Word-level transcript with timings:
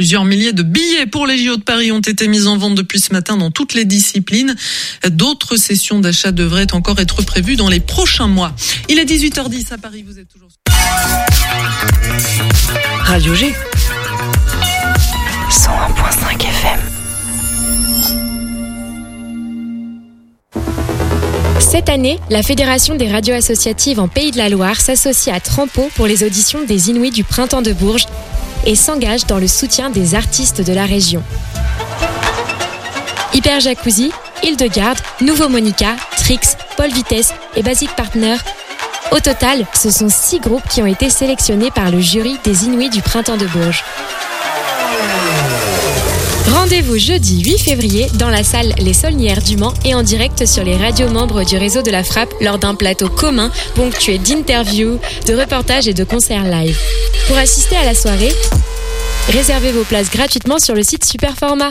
Plusieurs 0.00 0.24
milliers 0.24 0.54
de 0.54 0.62
billets 0.62 1.04
pour 1.04 1.26
les 1.26 1.36
JO 1.36 1.58
de 1.58 1.62
Paris 1.62 1.92
ont 1.92 2.00
été 2.00 2.26
mis 2.26 2.46
en 2.46 2.56
vente 2.56 2.74
depuis 2.74 2.98
ce 3.00 3.12
matin 3.12 3.36
dans 3.36 3.50
toutes 3.50 3.74
les 3.74 3.84
disciplines. 3.84 4.56
D'autres 5.06 5.56
sessions 5.56 6.00
d'achat 6.00 6.32
devraient 6.32 6.72
encore 6.72 6.98
être 7.00 7.20
prévues 7.20 7.56
dans 7.56 7.68
les 7.68 7.80
prochains 7.80 8.26
mois. 8.26 8.56
Il 8.88 8.98
est 8.98 9.04
18h10 9.04 9.74
à 9.74 9.76
Paris, 9.76 10.02
vous 10.08 10.18
êtes 10.18 10.26
toujours... 10.26 10.48
Radio 13.02 13.34
G. 13.34 13.52
101.5 15.50 16.46
FM. 16.46 16.80
Cette 21.60 21.90
année, 21.90 22.18
la 22.30 22.42
Fédération 22.42 22.94
des 22.94 23.12
radios 23.12 23.34
associatives 23.34 24.00
en 24.00 24.08
Pays 24.08 24.30
de 24.30 24.38
la 24.38 24.48
Loire 24.48 24.80
s'associe 24.80 25.36
à 25.36 25.40
Trampo 25.40 25.90
pour 25.94 26.06
les 26.06 26.24
auditions 26.24 26.64
des 26.64 26.88
Inuits 26.88 27.10
du 27.10 27.22
Printemps 27.22 27.60
de 27.60 27.74
Bourges 27.74 28.06
et 28.66 28.74
s'engage 28.74 29.26
dans 29.26 29.38
le 29.38 29.48
soutien 29.48 29.90
des 29.90 30.14
artistes 30.14 30.60
de 30.60 30.72
la 30.72 30.84
région. 30.84 31.22
Hyper 33.32 33.60
Jacuzzi, 33.60 34.12
Hildegarde, 34.42 34.98
Nouveau 35.20 35.48
Monica, 35.48 35.96
Trix, 36.16 36.56
Paul 36.76 36.90
Vitesse 36.90 37.32
et 37.56 37.62
Basic 37.62 37.94
Partner. 37.94 38.36
Au 39.12 39.20
total, 39.20 39.66
ce 39.74 39.90
sont 39.90 40.08
six 40.08 40.40
groupes 40.40 40.66
qui 40.68 40.82
ont 40.82 40.86
été 40.86 41.10
sélectionnés 41.10 41.70
par 41.70 41.90
le 41.90 42.00
jury 42.00 42.38
des 42.44 42.64
Inuits 42.64 42.90
du 42.90 43.02
Printemps 43.02 43.36
de 43.36 43.46
Bourges. 43.46 43.84
Rendez-vous 46.48 46.98
jeudi 46.98 47.42
8 47.42 47.58
février 47.58 48.06
dans 48.14 48.28
la 48.28 48.42
salle 48.42 48.74
Les 48.78 48.94
Solnières 48.94 49.42
du 49.42 49.56
Mans 49.56 49.74
et 49.84 49.94
en 49.94 50.02
direct 50.02 50.46
sur 50.46 50.64
les 50.64 50.76
radios 50.76 51.08
membres 51.08 51.44
du 51.44 51.56
réseau 51.56 51.82
de 51.82 51.90
la 51.90 52.04
Frappe 52.04 52.32
lors 52.40 52.58
d'un 52.58 52.74
plateau 52.74 53.08
commun 53.08 53.50
ponctué 53.74 54.18
d'interviews, 54.18 54.98
de 55.26 55.34
reportages 55.34 55.88
et 55.88 55.94
de 55.94 56.04
concerts 56.04 56.44
live. 56.44 56.78
Pour 57.26 57.36
assister 57.36 57.76
à 57.76 57.84
la 57.84 57.94
soirée, 57.94 58.32
réservez 59.28 59.72
vos 59.72 59.84
places 59.84 60.10
gratuitement 60.10 60.58
sur 60.58 60.74
le 60.74 60.82
site 60.82 61.04
Superformat. 61.04 61.70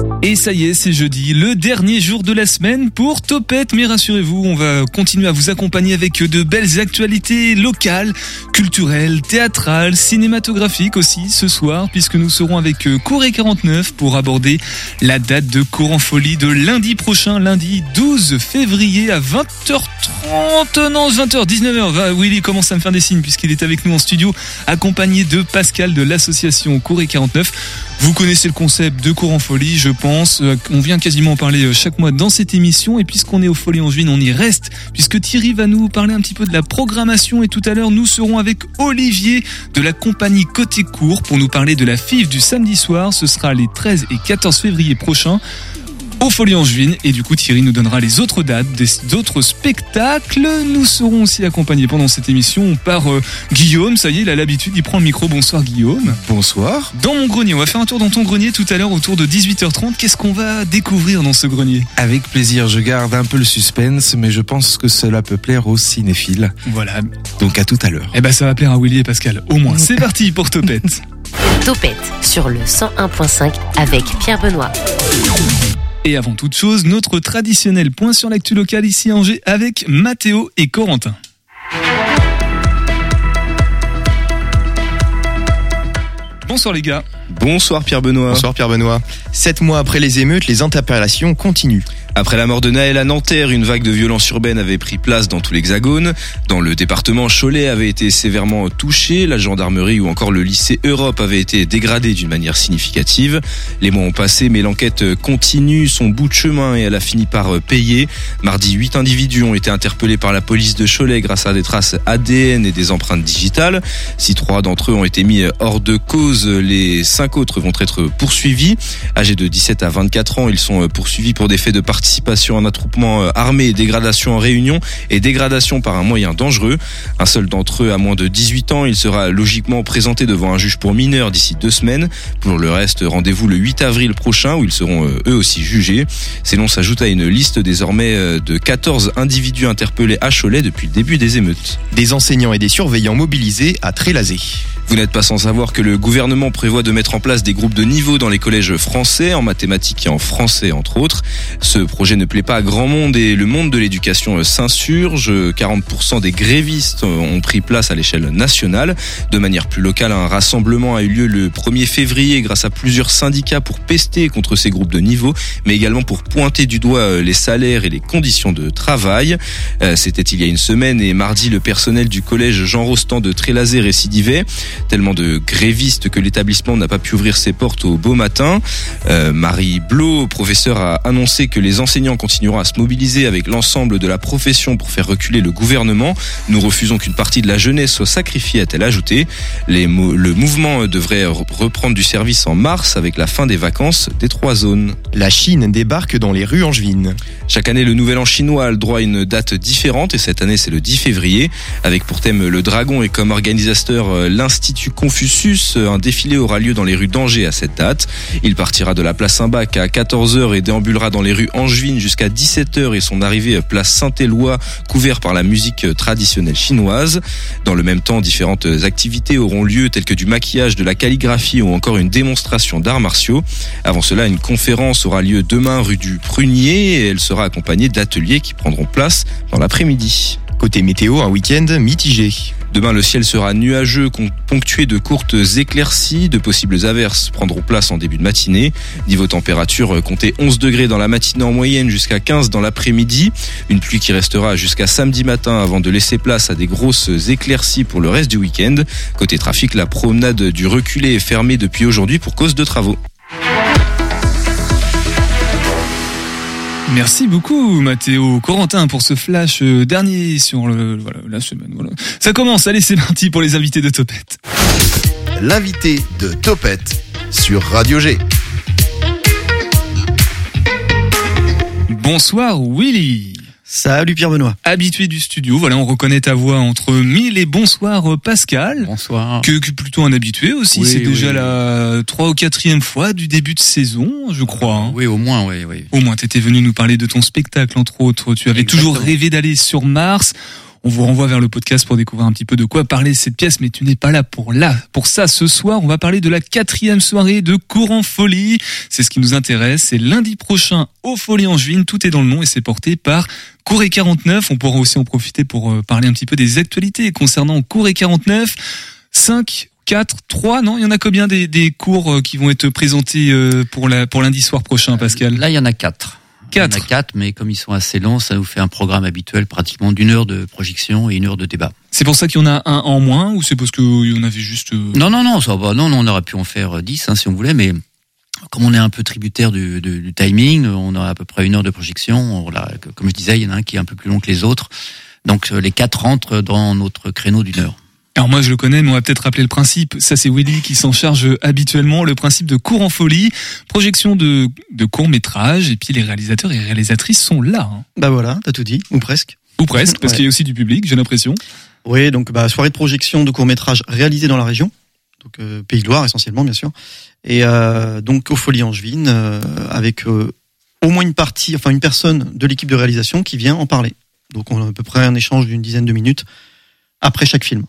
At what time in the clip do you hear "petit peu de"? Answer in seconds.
36.19-36.51, 292.33-292.65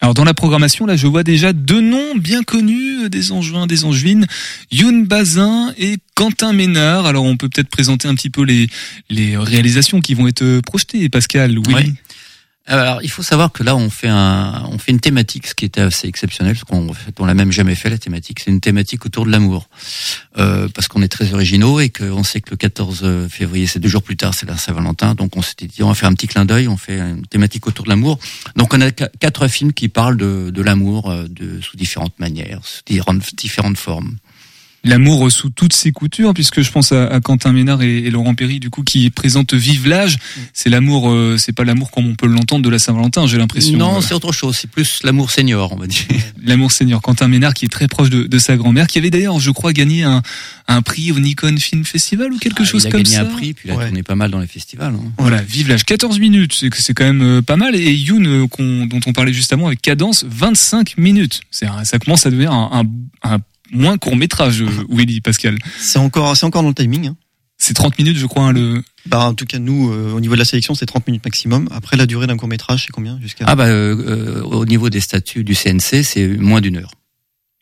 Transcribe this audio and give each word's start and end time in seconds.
Alors 0.00 0.14
dans 0.14 0.24
la 0.24 0.34
programmation, 0.34 0.86
là, 0.86 0.96
je 0.96 1.06
vois 1.08 1.24
déjà 1.24 1.52
deux 1.52 1.80
noms 1.80 2.14
bien 2.16 2.44
connus 2.44 3.04
euh, 3.04 3.08
des 3.08 3.32
Angevins, 3.32 3.66
des 3.66 3.84
Angevines, 3.84 4.26
Youn 4.70 5.04
Bazin 5.04 5.74
et 5.76 5.96
Quentin 6.14 6.52
Ménard. 6.52 7.06
Alors 7.06 7.24
on 7.24 7.36
peut 7.36 7.48
peut-être 7.48 7.68
présenter 7.68 8.06
un 8.06 8.14
petit 8.14 8.30
peu 8.30 8.44
les, 8.44 8.68
les 9.10 9.36
réalisations 9.36 10.00
qui 10.00 10.14
vont 10.14 10.28
être 10.28 10.42
euh, 10.42 10.60
projetées, 10.62 11.08
Pascal. 11.08 11.58
Ouais. 11.58 11.92
Alors, 12.70 13.00
il 13.02 13.10
faut 13.10 13.22
savoir 13.22 13.50
que 13.50 13.62
là, 13.62 13.74
on 13.74 13.88
fait 13.88 14.08
un, 14.08 14.64
on 14.70 14.76
fait 14.76 14.92
une 14.92 15.00
thématique, 15.00 15.46
ce 15.46 15.54
qui 15.54 15.64
était 15.64 15.80
assez 15.80 16.06
exceptionnel, 16.06 16.52
parce 16.54 16.64
qu'on 16.64 16.86
on 17.18 17.24
l'a 17.24 17.32
même 17.32 17.50
jamais 17.50 17.74
fait 17.74 17.88
la 17.88 17.96
thématique. 17.96 18.40
C'est 18.40 18.50
une 18.50 18.60
thématique 18.60 19.06
autour 19.06 19.24
de 19.24 19.30
l'amour, 19.30 19.70
euh, 20.36 20.68
parce 20.74 20.86
qu'on 20.86 21.00
est 21.00 21.08
très 21.08 21.32
originaux 21.32 21.80
et 21.80 21.88
qu'on 21.88 22.22
sait 22.24 22.42
que 22.42 22.50
le 22.50 22.56
14 22.58 23.28
février, 23.30 23.66
c'est 23.66 23.78
deux 23.80 23.88
jours 23.88 24.02
plus 24.02 24.18
tard, 24.18 24.34
c'est 24.34 24.44
la 24.46 24.58
Saint-Valentin. 24.58 25.14
Donc, 25.14 25.34
on 25.36 25.40
s'était 25.42 25.66
dit, 25.66 25.82
on 25.82 25.88
va 25.88 25.94
faire 25.94 26.10
un 26.10 26.14
petit 26.14 26.26
clin 26.28 26.44
d'œil, 26.44 26.68
on 26.68 26.76
fait 26.76 26.98
une 26.98 27.26
thématique 27.26 27.66
autour 27.66 27.84
de 27.86 27.90
l'amour. 27.90 28.18
Donc, 28.54 28.74
on 28.74 28.80
a 28.82 28.90
qu- 28.90 29.04
quatre 29.18 29.48
films 29.48 29.72
qui 29.72 29.88
parlent 29.88 30.18
de, 30.18 30.50
de 30.50 30.62
l'amour, 30.62 31.10
euh, 31.10 31.26
de 31.26 31.62
sous 31.62 31.78
différentes 31.78 32.18
manières, 32.20 32.60
sous 32.64 32.82
différentes 33.34 33.78
formes. 33.78 34.16
L'amour 34.84 35.30
sous 35.32 35.50
toutes 35.50 35.72
ses 35.72 35.90
coutures, 35.90 36.32
puisque 36.34 36.62
je 36.62 36.70
pense 36.70 36.92
à, 36.92 37.08
à 37.08 37.20
Quentin 37.20 37.52
Ménard 37.52 37.82
et, 37.82 37.98
et 37.98 38.10
Laurent 38.10 38.34
Perry, 38.34 38.60
du 38.60 38.70
coup, 38.70 38.84
qui 38.84 39.10
présentent 39.10 39.52
Vive 39.52 39.88
l'âge. 39.88 40.18
C'est 40.52 40.70
l'amour, 40.70 41.10
euh, 41.10 41.36
c'est 41.36 41.52
pas 41.52 41.64
l'amour 41.64 41.90
comme 41.90 42.06
on 42.06 42.14
peut 42.14 42.28
l'entendre 42.28 42.64
de 42.64 42.70
la 42.70 42.78
Saint-Valentin, 42.78 43.26
j'ai 43.26 43.38
l'impression. 43.38 43.76
Non, 43.76 44.00
c'est 44.00 44.14
autre 44.14 44.32
chose. 44.32 44.56
C'est 44.56 44.70
plus 44.70 45.00
l'amour 45.02 45.30
senior, 45.32 45.72
on 45.72 45.76
va 45.76 45.86
dire. 45.88 46.02
L'amour 46.44 46.70
seigneur, 46.72 47.02
Quentin 47.02 47.26
Ménard, 47.28 47.52
qui 47.54 47.64
est 47.66 47.68
très 47.68 47.88
proche 47.88 48.08
de, 48.08 48.22
de 48.24 48.38
sa 48.38 48.56
grand-mère, 48.56 48.86
qui 48.86 48.98
avait 48.98 49.10
d'ailleurs, 49.10 49.38
je 49.40 49.50
crois, 49.50 49.72
gagné 49.72 50.04
un, 50.04 50.22
un 50.68 50.80
prix 50.80 51.10
au 51.12 51.18
Nikon 51.18 51.56
Film 51.58 51.84
Festival 51.84 52.32
ou 52.32 52.38
quelque 52.38 52.62
Ah, 52.62 52.64
chose 52.64 52.84
il 52.84 52.86
a 52.86 52.90
comme 52.90 53.02
gagné 53.02 53.16
ça. 53.16 53.22
un 53.22 53.24
prix, 53.26 53.52
puis 53.54 53.68
il 53.68 53.72
a 53.72 53.76
Ouais. 53.76 53.86
tourné 53.86 54.02
pas 54.04 54.14
mal 54.14 54.30
dans 54.30 54.38
les 54.38 54.46
festivals. 54.46 54.94
hein. 54.94 55.12
Voilà, 55.18 55.42
vive 55.42 55.68
l'âge. 55.68 55.84
14 55.84 56.18
minutes, 56.20 56.54
c'est 56.54 56.70
que 56.70 56.80
c'est 56.80 56.94
quand 56.94 57.04
même 57.04 57.20
euh, 57.22 57.42
pas 57.42 57.56
mal. 57.56 57.74
Et 57.74 57.92
Youn, 57.92 58.26
euh, 58.26 58.46
qu'on- 58.46 58.86
dont 58.86 59.00
on 59.06 59.12
parlait 59.12 59.32
juste 59.34 59.52
avant, 59.52 59.66
avec 59.66 59.82
cadence 59.82 60.24
25 60.26 60.96
minutes. 60.96 61.40
C'est 61.50 61.66
un- 61.66 61.84
ça 61.84 61.98
commence 61.98 62.24
à 62.24 62.30
devenir 62.30 62.52
un, 62.52 62.84
un, 63.24 63.34
un 63.34 63.38
moins 63.70 63.98
court 63.98 64.16
métrage, 64.16 64.64
Willy 64.88 65.20
Pascal. 65.20 65.58
C'est 65.78 65.98
encore, 65.98 66.36
c'est 66.36 66.46
encore 66.46 66.62
dans 66.62 66.68
le 66.68 66.74
timing. 66.74 67.08
hein. 67.08 67.16
C'est 67.60 67.74
30 67.74 67.98
minutes, 67.98 68.16
je 68.18 68.26
crois, 68.26 68.44
hein, 68.44 68.52
le. 68.52 68.82
Bah 69.06 69.20
en 69.24 69.34
tout 69.34 69.44
cas 69.44 69.58
nous, 69.58 69.90
euh, 69.92 70.12
au 70.12 70.20
niveau 70.20 70.34
de 70.34 70.38
la 70.38 70.44
sélection, 70.44 70.74
c'est 70.74 70.86
30 70.86 71.06
minutes 71.08 71.24
maximum. 71.24 71.68
Après 71.72 71.96
la 71.96 72.06
durée 72.06 72.26
d'un 72.28 72.36
court-métrage, 72.36 72.84
c'est 72.86 72.92
combien 72.92 73.18
jusqu'à 73.20 73.46
Ah 73.48 73.56
bah 73.56 73.66
euh, 73.66 73.96
euh, 74.38 74.42
au 74.42 74.64
niveau 74.64 74.90
des 74.90 75.00
statuts 75.00 75.42
du 75.42 75.54
CNC, 75.56 76.04
c'est 76.04 76.28
moins 76.28 76.60
d'une 76.60 76.76
heure. 76.76 76.92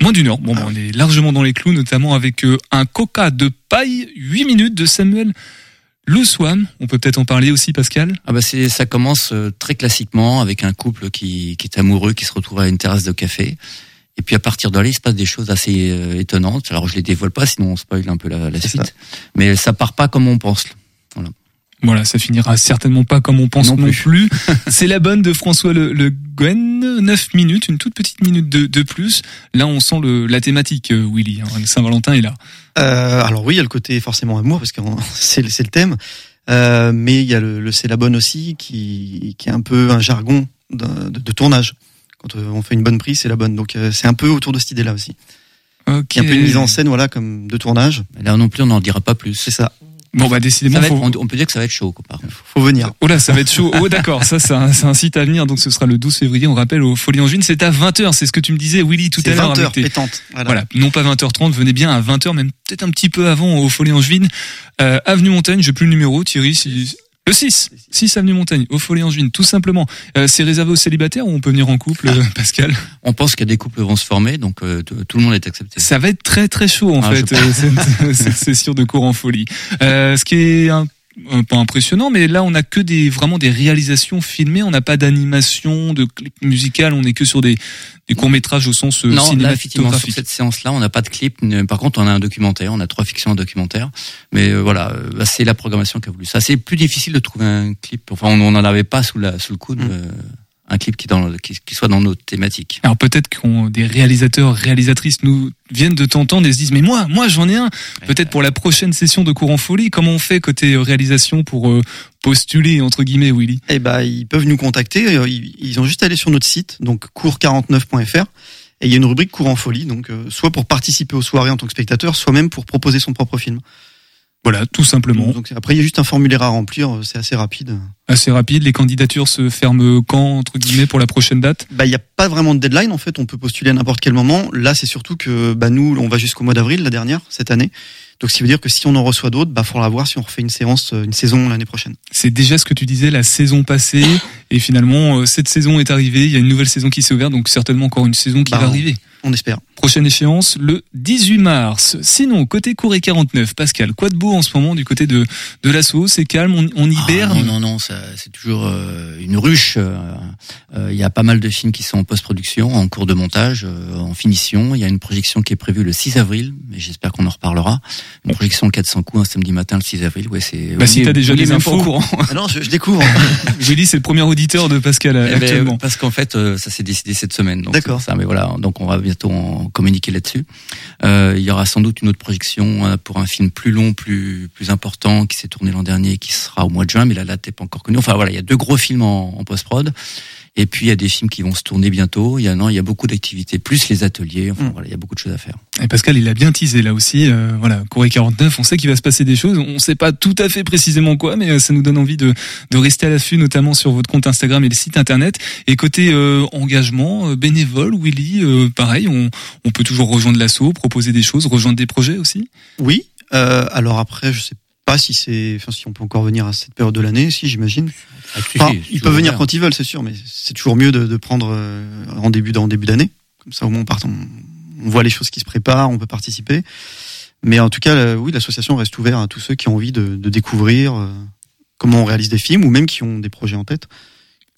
Moins 0.02 0.12
d'une 0.12 0.28
heure. 0.28 0.36
Bon, 0.38 0.54
bah, 0.54 0.66
on 0.68 0.74
est 0.74 0.94
largement 0.94 1.32
dans 1.32 1.42
les 1.42 1.54
clous, 1.54 1.72
notamment 1.72 2.12
avec 2.14 2.44
euh, 2.44 2.58
un 2.70 2.84
coca 2.84 3.30
de 3.30 3.50
paille, 3.70 4.08
8 4.16 4.44
minutes 4.44 4.74
de 4.74 4.84
Samuel 4.84 5.32
Le 6.06 6.22
Swan. 6.24 6.66
On 6.80 6.86
peut 6.86 6.98
peut-être 6.98 7.16
en 7.16 7.24
parler 7.24 7.50
aussi, 7.50 7.72
Pascal? 7.72 8.12
Ah 8.26 8.32
bah 8.34 8.42
c'est 8.42 8.68
ça 8.68 8.84
commence 8.84 9.30
euh, 9.32 9.50
très 9.58 9.74
classiquement 9.76 10.42
avec 10.42 10.62
un 10.62 10.74
couple 10.74 11.08
qui, 11.08 11.56
qui 11.56 11.66
est 11.68 11.78
amoureux, 11.78 12.12
qui 12.12 12.26
se 12.26 12.34
retrouve 12.34 12.60
à 12.60 12.68
une 12.68 12.76
terrasse 12.76 13.04
de 13.04 13.12
café. 13.12 13.56
Et 14.18 14.22
puis 14.22 14.34
à 14.34 14.38
partir 14.38 14.70
de 14.70 14.78
là, 14.78 14.86
il 14.88 14.94
se 14.94 15.00
passe 15.00 15.14
des 15.14 15.26
choses 15.26 15.50
assez 15.50 15.90
euh, 15.90 16.18
étonnantes. 16.18 16.66
Alors 16.70 16.88
je 16.88 16.94
les 16.94 17.02
dévoile 17.02 17.30
pas, 17.30 17.44
sinon 17.46 17.72
on 17.72 17.76
spoil 17.76 18.08
un 18.08 18.16
peu 18.16 18.28
la, 18.28 18.50
la 18.50 18.60
suite. 18.60 18.94
Mais 19.36 19.56
ça 19.56 19.72
part 19.72 19.92
pas 19.92 20.08
comme 20.08 20.26
on 20.28 20.38
pense. 20.38 20.64
Voilà, 21.82 22.06
ça 22.06 22.18
finira 22.18 22.56
certainement 22.56 23.04
pas 23.04 23.20
comme 23.20 23.38
on 23.38 23.48
pense 23.48 23.68
non, 23.68 23.76
Non 23.76 23.90
plus. 23.92 24.30
C'est 24.66 24.86
la 24.86 24.98
bonne 24.98 25.20
de 25.20 25.32
François 25.34 25.74
Le, 25.74 25.92
le 25.92 26.08
Guen, 26.10 26.80
9 27.00 27.34
minutes, 27.34 27.68
une 27.68 27.76
toute 27.76 27.94
petite 27.94 28.22
minute 28.22 28.48
de, 28.48 28.64
de 28.66 28.82
plus. 28.82 29.20
Là, 29.52 29.66
on 29.66 29.78
sent 29.78 30.00
le, 30.02 30.26
la 30.26 30.40
thématique, 30.40 30.90
euh, 30.90 31.06
Willy. 31.12 31.42
hein. 31.42 31.46
Saint-Valentin 31.66 32.14
est 32.14 32.22
là. 32.22 32.32
Euh, 32.78 33.22
alors 33.22 33.44
oui, 33.44 33.54
il 33.54 33.56
y 33.58 33.60
a 33.60 33.62
le 33.62 33.68
côté 33.68 34.00
forcément 34.00 34.38
amour 34.38 34.58
parce 34.58 34.72
que 34.72 34.80
c'est 35.14 35.42
le- 35.42 35.50
c'est 35.50 35.62
le 35.64 35.68
thème, 35.68 35.96
Euh, 36.48 36.92
mais 36.94 37.22
il 37.22 37.28
y 37.28 37.34
a 37.34 37.40
le, 37.40 37.60
le 37.60 37.72
c'est 37.72 37.88
la 37.88 37.96
bonne 37.98 38.16
aussi 38.16 38.54
qui, 38.58 39.34
qui 39.36 39.48
est 39.50 39.52
un 39.52 39.60
peu 39.60 39.90
un 39.90 40.00
jargon 40.00 40.48
de, 40.70 40.86
de- 41.10 41.20
de 41.20 41.32
tournage. 41.32 41.74
Quand 42.26 42.38
euh, 42.38 42.48
on 42.52 42.62
fait 42.62 42.74
une 42.74 42.82
bonne 42.82 42.98
prise, 42.98 43.20
c'est 43.20 43.28
la 43.28 43.36
bonne. 43.36 43.54
Donc 43.54 43.76
euh, 43.76 43.92
c'est 43.92 44.06
un 44.06 44.14
peu 44.14 44.28
autour 44.28 44.52
de 44.52 44.58
cette 44.58 44.70
idée-là 44.72 44.92
aussi. 44.92 45.16
Ok. 45.88 46.16
Il 46.16 46.16
y 46.16 46.20
a 46.20 46.22
un 46.22 46.26
peu 46.26 46.34
une 46.34 46.42
mise 46.42 46.56
en 46.56 46.66
scène, 46.66 46.88
voilà, 46.88 47.08
comme 47.08 47.46
de 47.48 47.56
tournage. 47.56 48.02
Là 48.20 48.36
non 48.36 48.48
plus, 48.48 48.62
on 48.62 48.66
n'en 48.66 48.80
dira 48.80 49.00
pas 49.00 49.14
plus. 49.14 49.34
C'est 49.34 49.50
ça. 49.50 49.72
Bon 50.14 50.28
bah 50.28 50.40
décidément, 50.40 50.78
être- 50.78 50.88
faut- 50.88 51.18
on, 51.20 51.26
peut 51.26 51.36
dire 51.36 51.44
que 51.44 51.52
ça 51.52 51.58
va 51.58 51.66
être 51.66 51.70
chaud, 51.70 51.92
quoi. 51.92 52.18
Faut 52.46 52.62
venir. 52.62 52.90
Oh 53.02 53.06
là, 53.06 53.18
ça 53.18 53.34
va 53.34 53.40
être 53.40 53.52
chaud. 53.52 53.70
Oh 53.78 53.88
d'accord, 53.90 54.24
ça 54.24 54.38
c'est 54.38 54.54
un, 54.54 54.94
site 54.94 55.18
à 55.18 55.24
venir, 55.26 55.44
donc 55.46 55.58
ce 55.60 55.68
sera 55.68 55.84
le 55.84 55.98
12 55.98 56.16
février, 56.16 56.46
on 56.46 56.54
rappelle, 56.54 56.82
au 56.82 56.96
Folie 56.96 57.20
Angevine. 57.20 57.42
C'est 57.42 57.62
à 57.62 57.70
20h, 57.70 58.14
c'est 58.14 58.24
ce 58.24 58.32
que 58.32 58.40
tu 58.40 58.52
me 58.54 58.56
disais, 58.56 58.82
Willy, 58.82 59.10
tout 59.10 59.20
à 59.26 59.30
l'heure. 59.34 59.48
20 59.48 59.52
avec 59.52 59.64
heures 59.64 59.72
tes- 59.72 59.82
pétante. 59.82 60.22
Voilà. 60.32 60.44
Voilà, 60.46 60.64
non 60.74 60.90
pas 60.90 61.02
20h30, 61.02 61.52
venez 61.52 61.74
bien 61.74 61.90
à 61.90 62.00
20h, 62.00 62.32
même 62.32 62.50
peut-être 62.66 62.82
un 62.82 62.90
petit 62.90 63.10
peu 63.10 63.28
avant 63.28 63.58
au 63.58 63.68
Folie 63.68 63.92
Angevine. 63.92 64.26
Euh, 64.80 64.98
Avenue 65.04 65.28
Montagne, 65.28 65.60
j'ai 65.60 65.74
plus 65.74 65.84
le 65.84 65.90
numéro, 65.90 66.24
Thierry, 66.24 66.54
si... 66.54 66.96
Le 67.26 67.32
6, 67.32 67.70
6 67.90 68.16
Avenue 68.18 68.34
Montagne, 68.34 68.66
au 68.70 68.78
Folie 68.78 69.02
Angevine, 69.02 69.32
tout 69.32 69.42
simplement. 69.42 69.84
Euh, 70.16 70.28
c'est 70.28 70.44
réservé 70.44 70.70
aux 70.70 70.76
célibataires 70.76 71.26
ou 71.26 71.30
on 71.34 71.40
peut 71.40 71.50
venir 71.50 71.68
en 71.68 71.76
couple, 71.76 72.06
euh, 72.08 72.22
Pascal 72.36 72.72
On 73.02 73.12
pense 73.12 73.34
qu'il 73.34 73.46
y 73.46 73.48
a 73.48 73.52
des 73.52 73.56
couples 73.56 73.80
vont 73.82 73.96
se 73.96 74.04
former, 74.04 74.38
donc 74.38 74.62
euh, 74.62 74.82
tout 74.82 75.16
le 75.18 75.24
monde 75.24 75.34
est 75.34 75.46
accepté. 75.46 75.80
Ça 75.80 75.98
va 75.98 76.08
être 76.08 76.22
très 76.22 76.46
très 76.46 76.68
chaud 76.68 76.94
en 76.94 77.02
Ah, 77.02 77.12
fait, 77.12 77.32
euh, 77.32 77.52
cette, 77.52 78.14
cette 78.14 78.36
session 78.36 78.74
de 78.74 78.84
cours 78.84 79.02
en 79.02 79.12
folie. 79.12 79.44
Euh, 79.82 80.16
ce 80.16 80.24
qui 80.24 80.36
est 80.36 80.68
un, 80.70 80.86
un 81.30 81.44
peu 81.44 81.56
impressionnant, 81.56 82.10
mais 82.10 82.26
là 82.28 82.42
on 82.42 82.54
a 82.54 82.62
que 82.62 82.80
des 82.80 83.08
vraiment 83.08 83.38
des 83.38 83.50
réalisations 83.50 84.20
filmées, 84.20 84.62
on 84.62 84.70
n'a 84.70 84.82
pas 84.82 84.96
d'animation, 84.96 85.94
de 85.94 86.04
clip 86.04 86.34
musical, 86.42 86.92
on 86.92 87.02
est 87.02 87.14
que 87.14 87.24
sur 87.24 87.40
des, 87.40 87.56
des 88.08 88.14
courts 88.14 88.30
métrages 88.30 88.68
au 88.68 88.72
sens 88.72 89.04
euh, 89.04 89.08
Non, 89.08 89.32
là, 89.36 89.52
effectivement, 89.52 89.90
sur 89.90 89.98
cinématographique. 90.00 90.14
cette 90.14 90.28
séance-là, 90.28 90.72
on 90.72 90.78
n'a 90.78 90.88
pas 90.88 91.02
de 91.02 91.08
clip. 91.08 91.38
Par 91.66 91.78
contre, 91.78 92.00
on 92.00 92.06
a 92.06 92.12
un 92.12 92.20
documentaire. 92.20 92.72
On 92.72 92.80
a 92.80 92.86
trois 92.86 93.04
fictions, 93.04 93.32
un 93.32 93.34
documentaire. 93.34 93.90
Mais 94.32 94.50
euh, 94.50 94.60
voilà, 94.60 94.92
euh, 94.92 95.10
bah, 95.16 95.24
c'est 95.24 95.44
la 95.44 95.54
programmation 95.54 95.98
qui 95.98 96.08
a 96.08 96.12
voulu 96.12 96.24
ça. 96.24 96.40
C'est 96.40 96.56
plus 96.56 96.76
difficile 96.76 97.12
de 97.12 97.18
trouver 97.18 97.46
un 97.46 97.74
clip. 97.74 98.10
Enfin, 98.12 98.28
on 98.28 98.50
n'en 98.50 98.64
avait 98.64 98.84
pas 98.84 99.02
sous, 99.02 99.18
la, 99.18 99.38
sous 99.38 99.52
le 99.52 99.58
coude. 99.58 99.80
euh, 99.80 100.04
un 100.68 100.78
clip 100.78 100.96
qui, 100.96 101.06
est 101.06 101.08
dans, 101.08 101.26
le- 101.28 101.38
qui, 101.38 101.56
qui 101.64 101.74
soit 101.74 101.88
dans 101.88 102.00
notre 102.00 102.24
thématique. 102.24 102.80
Alors 102.82 102.96
peut-être 102.96 103.28
qu'on 103.28 103.68
des 103.70 103.86
réalisateurs, 103.86 104.54
réalisatrices 104.54 105.22
nous 105.22 105.50
viennent 105.70 105.94
de 105.94 106.06
t'entendre 106.06 106.46
et 106.48 106.52
se 106.52 106.58
disent 106.58 106.72
mais 106.72 106.82
moi, 106.82 107.06
moi 107.08 107.28
j'en 107.28 107.48
ai 107.48 107.54
un. 107.56 107.70
Peut-être 108.06 108.30
pour 108.30 108.42
la 108.42 108.50
prochaine 108.52 108.92
session 108.92 109.22
de 109.24 109.32
cours 109.32 109.50
en 109.50 109.56
folie, 109.58 109.90
comment 109.90 110.10
on 110.12 110.18
fait 110.18 110.40
côté 110.40 110.74
euh, 110.74 110.80
réalisation 110.82 111.44
pour 111.44 111.68
euh, 111.70 111.82
postuler 112.22 112.80
entre 112.80 113.04
guillemets, 113.04 113.30
Willy? 113.32 113.60
Eh 113.68 113.78
ben, 113.78 114.02
ils 114.02 114.26
peuvent 114.26 114.44
nous 114.46 114.56
contacter. 114.56 115.16
euh, 115.16 115.28
Ils, 115.28 115.54
ils 115.60 115.78
ont 115.80 115.84
juste 115.84 116.02
à 116.02 116.06
aller 116.06 116.16
sur 116.16 116.30
notre 116.30 116.46
site, 116.46 116.78
donc 116.80 117.06
cours49.fr. 117.14 118.24
Et 118.82 118.86
il 118.88 118.90
y 118.90 118.94
a 118.94 118.96
une 118.98 119.06
rubrique 119.06 119.30
cours 119.30 119.46
en 119.48 119.56
folie, 119.56 119.86
donc 119.86 120.10
euh, 120.10 120.24
soit 120.28 120.50
pour 120.50 120.66
participer 120.66 121.16
aux 121.16 121.22
soirées 121.22 121.48
en 121.50 121.56
tant 121.56 121.66
que 121.66 121.72
spectateur, 121.72 122.14
soit 122.14 122.32
même 122.32 122.50
pour 122.50 122.66
proposer 122.66 122.98
son 123.00 123.14
propre 123.14 123.38
film. 123.38 123.60
Voilà, 124.46 124.64
tout 124.64 124.84
simplement. 124.84 125.26
Donc 125.32 125.50
après, 125.56 125.74
il 125.74 125.78
y 125.78 125.80
a 125.80 125.82
juste 125.82 125.98
un 125.98 126.04
formulaire 126.04 126.40
à 126.42 126.46
remplir, 126.46 126.88
euh, 126.94 127.02
c'est 127.02 127.18
assez 127.18 127.34
rapide. 127.34 127.76
Assez 128.06 128.30
rapide, 128.30 128.62
les 128.62 128.70
candidatures 128.70 129.26
se 129.26 129.48
ferment 129.50 130.02
quand 130.02 130.38
entre 130.38 130.56
guillemets 130.60 130.86
pour 130.86 131.00
la 131.00 131.06
prochaine 131.08 131.40
date? 131.40 131.66
Bah, 131.72 131.84
il 131.84 131.88
n'y 131.88 131.96
a 131.96 131.98
pas 131.98 132.28
vraiment 132.28 132.54
de 132.54 132.60
deadline 132.60 132.92
en 132.92 132.98
fait. 132.98 133.18
On 133.18 133.26
peut 133.26 133.38
postuler 133.38 133.70
à 133.70 133.72
n'importe 133.72 133.98
quel 133.98 134.12
moment. 134.12 134.48
Là, 134.52 134.76
c'est 134.76 134.86
surtout 134.86 135.16
que 135.16 135.52
bah, 135.52 135.68
nous, 135.68 135.96
on 135.98 136.06
va 136.06 136.16
jusqu'au 136.16 136.44
mois 136.44 136.54
d'avril 136.54 136.84
la 136.84 136.90
dernière 136.90 137.22
cette 137.28 137.50
année. 137.50 137.72
Donc, 138.20 138.30
ce 138.30 138.36
qui 138.36 138.44
veut 138.44 138.48
dire 138.48 138.60
que 138.60 138.68
si 138.68 138.86
on 138.86 138.94
en 138.94 139.02
reçoit 139.02 139.30
d'autres, 139.30 139.50
bah, 139.50 139.64
faudra 139.64 139.88
voir 139.88 140.06
si 140.06 140.16
on 140.16 140.22
refait 140.22 140.42
une 140.42 140.48
séance, 140.48 140.92
euh, 140.92 141.02
une 141.02 141.12
saison 141.12 141.48
l'année 141.48 141.66
prochaine. 141.66 141.96
C'est 142.12 142.30
déjà 142.30 142.56
ce 142.56 142.64
que 142.64 142.72
tu 142.72 142.86
disais 142.86 143.10
la 143.10 143.24
saison 143.24 143.64
passée 143.64 144.06
et 144.52 144.60
finalement 144.60 145.18
euh, 145.18 145.26
cette 145.26 145.48
saison 145.48 145.80
est 145.80 145.90
arrivée, 145.90 146.24
il 146.24 146.30
y 146.30 146.36
a 146.36 146.38
une 146.38 146.46
nouvelle 146.48 146.68
saison 146.68 146.88
qui 146.88 147.02
s'est 147.02 147.14
ouverte 147.14 147.32
donc 147.32 147.48
certainement 147.48 147.86
encore 147.86 148.06
une 148.06 148.14
saison 148.14 148.44
qui 148.44 148.52
Bah, 148.52 148.58
va 148.58 148.66
arriver. 148.68 148.94
On 149.15 149.15
espère. 149.32 149.58
Prochaine 149.76 150.06
échéance 150.06 150.56
le 150.60 150.82
18 150.94 151.38
mars. 151.38 151.96
Sinon 152.02 152.46
côté 152.46 152.74
cours 152.74 152.94
et 152.94 153.00
49, 153.00 153.54
Pascal, 153.54 153.92
quoi 153.94 154.08
de 154.08 154.16
beau 154.16 154.32
en 154.34 154.42
ce 154.42 154.50
moment 154.54 154.74
du 154.74 154.84
côté 154.84 155.06
de 155.06 155.24
de 155.62 155.70
l'assaut? 155.70 156.06
C'est 156.08 156.24
calme, 156.24 156.54
on, 156.54 156.68
on 156.76 156.88
Ah, 156.90 156.92
hiberne. 157.10 157.38
non, 157.38 157.44
non, 157.54 157.60
non, 157.60 157.78
ça, 157.78 157.94
c'est 158.16 158.30
toujours 158.32 158.66
euh, 158.66 159.18
une 159.20 159.36
ruche. 159.36 159.74
euh, 159.76 159.96
euh, 160.76 160.88
Il 160.92 160.96
y 160.98 161.02
a 161.02 161.10
pas 161.10 161.22
mal 161.22 161.40
de 161.40 161.48
films 161.48 161.72
qui 161.72 161.82
sont 161.82 161.98
en 161.98 162.04
post-production, 162.04 162.74
en 162.74 162.88
cours 162.88 163.06
de 163.06 163.14
montage, 163.14 163.64
euh, 163.64 163.96
en 163.98 164.14
finition. 164.14 164.74
Il 164.74 164.80
y 164.80 164.84
a 164.84 164.88
une 164.88 164.98
projection 164.98 165.42
qui 165.42 165.52
est 165.52 165.56
prévue 165.56 165.84
le 165.84 165.92
6 165.92 166.16
avril, 166.16 166.54
mais 166.68 166.78
j'espère 166.78 167.12
qu'on 167.12 167.26
en 167.26 167.30
reparlera. 167.30 167.80
Une 168.24 168.34
projection 168.34 168.68
400 168.70 169.02
coups 169.02 169.22
un 169.22 169.24
samedi 169.32 169.52
matin 169.52 169.76
le 169.76 169.82
6 169.82 170.02
avril. 170.04 170.28
Ouais, 170.28 170.40
c'est. 170.40 170.76
Bah 170.76 170.86
si 170.86 171.02
t'as 171.02 171.12
déjà 171.12 171.34
des 171.34 171.52
infos. 171.52 171.72
au 171.72 171.82
courant. 171.82 172.04
Ah 172.30 172.34
non, 172.34 172.48
je, 172.48 172.62
je 172.62 172.70
découvre. 172.70 173.02
Willy 173.60 173.86
c'est 173.86 173.96
le 173.96 174.02
premier 174.02 174.22
auditeur 174.22 174.68
de 174.68 174.78
Pascal 174.78 175.16
euh, 175.16 175.32
Eh 175.36 175.38
ben, 175.38 175.78
parce 175.78 175.96
qu'en 175.96 176.10
fait, 176.10 176.34
euh, 176.36 176.56
ça 176.58 176.70
s'est 176.70 176.82
décidé 176.82 177.14
cette 177.14 177.32
semaine. 177.32 177.62
D'accord. 177.72 178.00
Ça, 178.00 178.14
mais 178.14 178.24
voilà, 178.24 178.54
donc 178.58 178.80
on 178.80 178.86
va 178.86 178.98
bientôt 178.98 179.15
en 179.24 179.68
communiquer 179.70 180.12
là-dessus. 180.12 180.44
Euh, 181.04 181.34
il 181.36 181.42
y 181.42 181.50
aura 181.50 181.66
sans 181.66 181.80
doute 181.80 182.02
une 182.02 182.08
autre 182.08 182.18
projection 182.18 182.86
euh, 182.86 182.96
pour 183.02 183.18
un 183.18 183.26
film 183.26 183.50
plus 183.50 183.70
long, 183.70 183.92
plus 183.92 184.48
plus 184.54 184.70
important, 184.70 185.26
qui 185.26 185.38
s'est 185.38 185.48
tourné 185.48 185.70
l'an 185.72 185.82
dernier, 185.82 186.18
qui 186.18 186.32
sera 186.32 186.64
au 186.64 186.68
mois 186.68 186.84
de 186.84 186.90
juin, 186.90 187.04
mais 187.04 187.14
la 187.14 187.24
date 187.24 187.46
n'est 187.46 187.52
pas 187.52 187.64
encore 187.64 187.82
connue. 187.82 187.98
Enfin 187.98 188.14
voilà, 188.14 188.30
il 188.30 188.34
y 188.34 188.38
a 188.38 188.42
deux 188.42 188.56
gros 188.56 188.76
films 188.76 189.02
en, 189.02 189.38
en 189.38 189.44
post-prod. 189.44 189.92
Et 190.56 190.66
puis 190.66 190.86
il 190.86 190.88
y 190.88 190.92
a 190.92 190.96
des 190.96 191.08
films 191.08 191.28
qui 191.28 191.42
vont 191.42 191.54
se 191.54 191.62
tourner 191.62 191.90
bientôt. 191.90 192.38
Il 192.38 192.42
y 192.44 192.48
a 192.48 192.54
non, 192.54 192.68
il 192.68 192.74
y 192.74 192.78
a 192.78 192.82
beaucoup 192.82 193.06
d'activités, 193.06 193.58
plus 193.58 193.88
les 193.88 194.04
ateliers. 194.04 194.50
Enfin 194.50 194.64
Mm. 194.64 194.70
voilà, 194.72 194.88
il 194.88 194.90
y 194.90 194.94
a 194.94 194.96
beaucoup 194.96 195.14
de 195.14 195.18
choses 195.20 195.32
à 195.32 195.38
faire. 195.38 195.56
Et 195.82 195.88
Pascal, 195.88 196.16
il 196.16 196.26
a 196.28 196.34
bien 196.34 196.50
teasé 196.52 196.80
là 196.82 196.94
aussi. 196.94 197.30
Euh, 197.30 197.52
voilà, 197.60 197.82
Corée 197.90 198.08
49, 198.08 198.58
on 198.58 198.62
sait 198.62 198.76
qu'il 198.76 198.88
va 198.88 198.96
se 198.96 199.02
passer 199.02 199.24
des 199.24 199.36
choses. 199.36 199.58
On 199.58 199.78
sait 199.78 199.94
pas 199.94 200.12
tout 200.12 200.34
à 200.38 200.48
fait 200.48 200.64
précisément 200.64 201.16
quoi, 201.16 201.36
mais 201.36 201.50
euh, 201.50 201.58
ça 201.58 201.72
nous 201.74 201.82
donne 201.82 201.98
envie 201.98 202.16
de, 202.16 202.32
de 202.70 202.76
rester 202.78 203.06
à 203.06 203.10
l'affût, 203.10 203.36
notamment 203.36 203.74
sur 203.74 203.92
votre 203.92 204.10
compte 204.10 204.26
Instagram 204.26 204.64
et 204.64 204.68
le 204.68 204.74
site 204.74 204.96
internet. 204.96 205.36
Et 205.66 205.76
côté 205.76 206.10
euh, 206.12 206.46
engagement 206.52 207.28
euh, 207.30 207.36
bénévole, 207.36 207.94
Willy, 208.00 208.42
euh, 208.42 208.68
pareil, 208.74 209.08
on, 209.08 209.30
on 209.64 209.70
peut 209.70 209.84
toujours 209.84 210.08
rejoindre 210.10 210.38
l'assaut, 210.38 210.72
proposer 210.72 211.12
des 211.12 211.22
choses, 211.22 211.46
rejoindre 211.46 211.76
des 211.76 211.86
projets 211.86 212.16
aussi? 212.16 212.48
Oui. 212.78 213.06
Euh, 213.34 213.66
alors 213.72 213.98
après, 213.98 214.32
je 214.32 214.40
sais 214.40 214.54
pas 214.86 214.96
si 214.96 215.12
c'est, 215.12 215.56
enfin, 215.56 215.72
si 215.72 215.86
on 215.88 215.92
peut 215.92 216.04
encore 216.04 216.22
venir 216.22 216.46
à 216.46 216.52
cette 216.52 216.72
période 216.72 216.94
de 216.94 217.00
l'année, 217.00 217.30
si 217.30 217.48
j'imagine. 217.48 217.90
Ah, 218.34 218.38
Enfin, 218.38 218.70
si, 218.70 218.82
ils 218.92 219.00
peuvent 219.00 219.14
venir 219.14 219.36
quand 219.36 219.52
ils 219.52 219.60
veulent, 219.60 219.74
c'est 219.74 219.84
sûr, 219.84 220.02
mais 220.02 220.12
c'est 220.24 220.54
toujours 220.54 220.76
mieux 220.76 220.92
de, 220.92 221.06
de 221.06 221.16
prendre 221.16 221.48
euh, 221.50 222.06
en 222.16 222.30
début 222.30 222.56
en 222.56 222.68
début 222.68 222.86
d'année. 222.86 223.10
Comme 223.42 223.52
ça, 223.52 223.66
au 223.66 223.68
moins, 223.68 223.80
on, 223.80 223.84
part, 223.84 223.98
on, 224.04 224.86
on 224.86 224.88
voit 224.88 225.02
les 225.02 225.10
choses 225.10 225.28
qui 225.28 225.40
se 225.40 225.44
préparent, 225.44 225.90
on 225.90 225.98
peut 225.98 226.06
participer. 226.06 226.62
Mais 227.42 227.58
en 227.58 227.68
tout 227.68 227.80
cas, 227.80 227.94
euh, 227.94 228.14
oui, 228.14 228.30
l'association 228.32 228.76
reste 228.76 228.96
ouverte 228.96 229.22
à 229.22 229.26
tous 229.26 229.40
ceux 229.40 229.56
qui 229.56 229.68
ont 229.68 229.74
envie 229.74 229.92
de, 229.92 230.16
de 230.16 230.30
découvrir 230.30 230.94
euh, 230.94 231.08
comment 231.78 232.02
on 232.02 232.04
réalise 232.04 232.28
des 232.28 232.38
films, 232.38 232.64
ou 232.64 232.70
même 232.70 232.86
qui 232.86 233.02
ont 233.02 233.18
des 233.18 233.28
projets 233.28 233.56
en 233.56 233.64
tête, 233.64 233.88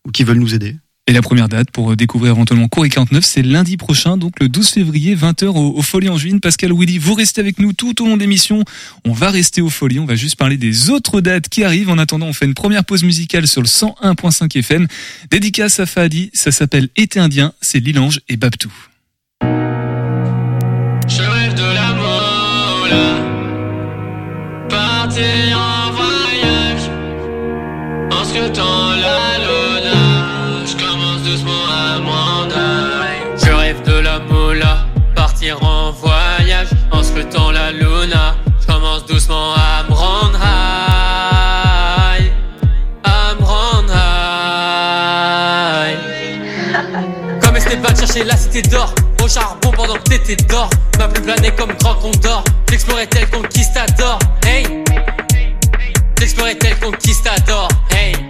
ou 0.07 0.11
qui 0.11 0.25
veulent 0.25 0.39
nous 0.39 0.55
aider. 0.55 0.77
Et 1.09 1.13
la 1.13 1.23
première 1.23 1.49
date 1.49 1.71
pour 1.71 1.93
euh, 1.93 1.97
découvrir 1.97 2.33
éventuellement 2.33 2.69
Corée 2.69 2.91
49, 2.91 3.25
c'est 3.25 3.41
lundi 3.41 3.79
prochain, 3.79 4.19
donc 4.19 4.39
le 4.41 4.51
12 4.51 4.69
février, 4.69 5.17
20h 5.17 5.47
au, 5.47 5.81
Folie 5.81 6.11
en 6.11 6.19
Juin. 6.19 6.39
Pascal 6.39 6.71
Willy, 6.75 6.99
vous 6.99 7.15
restez 7.15 7.41
avec 7.41 7.59
nous 7.59 7.73
tout 7.73 8.03
au 8.03 8.07
long 8.07 8.17
de 8.17 8.21
l'émission. 8.21 8.63
On 9.07 9.13
va 9.13 9.31
rester 9.31 9.63
au 9.63 9.71
Folie, 9.71 9.99
on 10.01 10.05
va 10.05 10.17
juste 10.17 10.37
parler 10.37 10.59
des 10.59 10.91
autres 10.91 11.23
dates 11.23 11.49
qui 11.49 11.65
arrivent. 11.65 11.89
En 11.89 11.97
attendant, 11.97 12.27
on 12.27 12.35
fait 12.35 12.45
une 12.45 12.53
première 12.53 12.85
pause 12.85 13.05
musicale 13.05 13.47
sur 13.47 13.63
le 13.63 13.69
101.5 13.69 14.59
FM. 14.59 14.87
Dédicace 15.31 15.81
à 15.81 15.87
Fadi, 15.87 16.31
ça 16.35 16.53
s'appelle 16.53 16.91
Été 16.95 17.19
Indien, 17.19 17.55
c'est 17.63 17.81
Lilange 17.81 18.21
et 18.29 18.37
Babtou. 18.37 18.71
Je 19.41 19.47
rêve 21.23 21.55
de 21.55 21.63
là 21.63 21.95
Partir 24.69 25.59
en 25.59 25.91
voyage 25.93 26.91
En 28.11 28.25
scrutant 28.25 28.95
la 28.97 29.28
d'or. 48.63 48.95
Au 49.23 49.29
charbon 49.29 49.71
pendant 49.73 49.95
que 49.95 50.11
t'étais 50.11 50.37
d'or 50.45 50.71
M'a 50.99 51.09
plus 51.09 51.23
plané 51.23 51.51
comme 51.53 51.73
grand 51.81 51.95
condor. 51.95 52.43
J'explorais 52.71 53.07
tel 53.07 53.29
conquistador. 53.31 54.19
Hey! 54.47 54.67
J'explorais 56.19 56.57
tel 56.57 56.79
conquistador. 56.79 57.69
Hey 57.91 58.28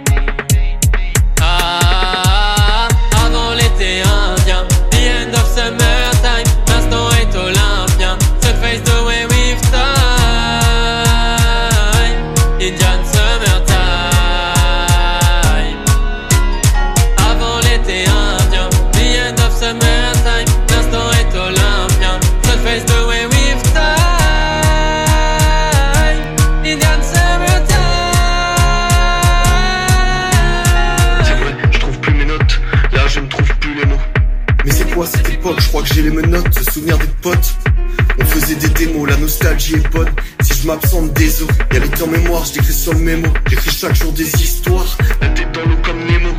sur. 42.93 43.33
J'écris 43.49 43.71
chaque 43.71 43.95
jour 43.95 44.11
des 44.13 44.33
histoires, 44.41 44.97
la 45.21 45.27
tête 45.29 45.51
dans 45.53 45.61
l'eau 45.61 45.77
comme 45.83 45.99
Nemo. 45.99 46.29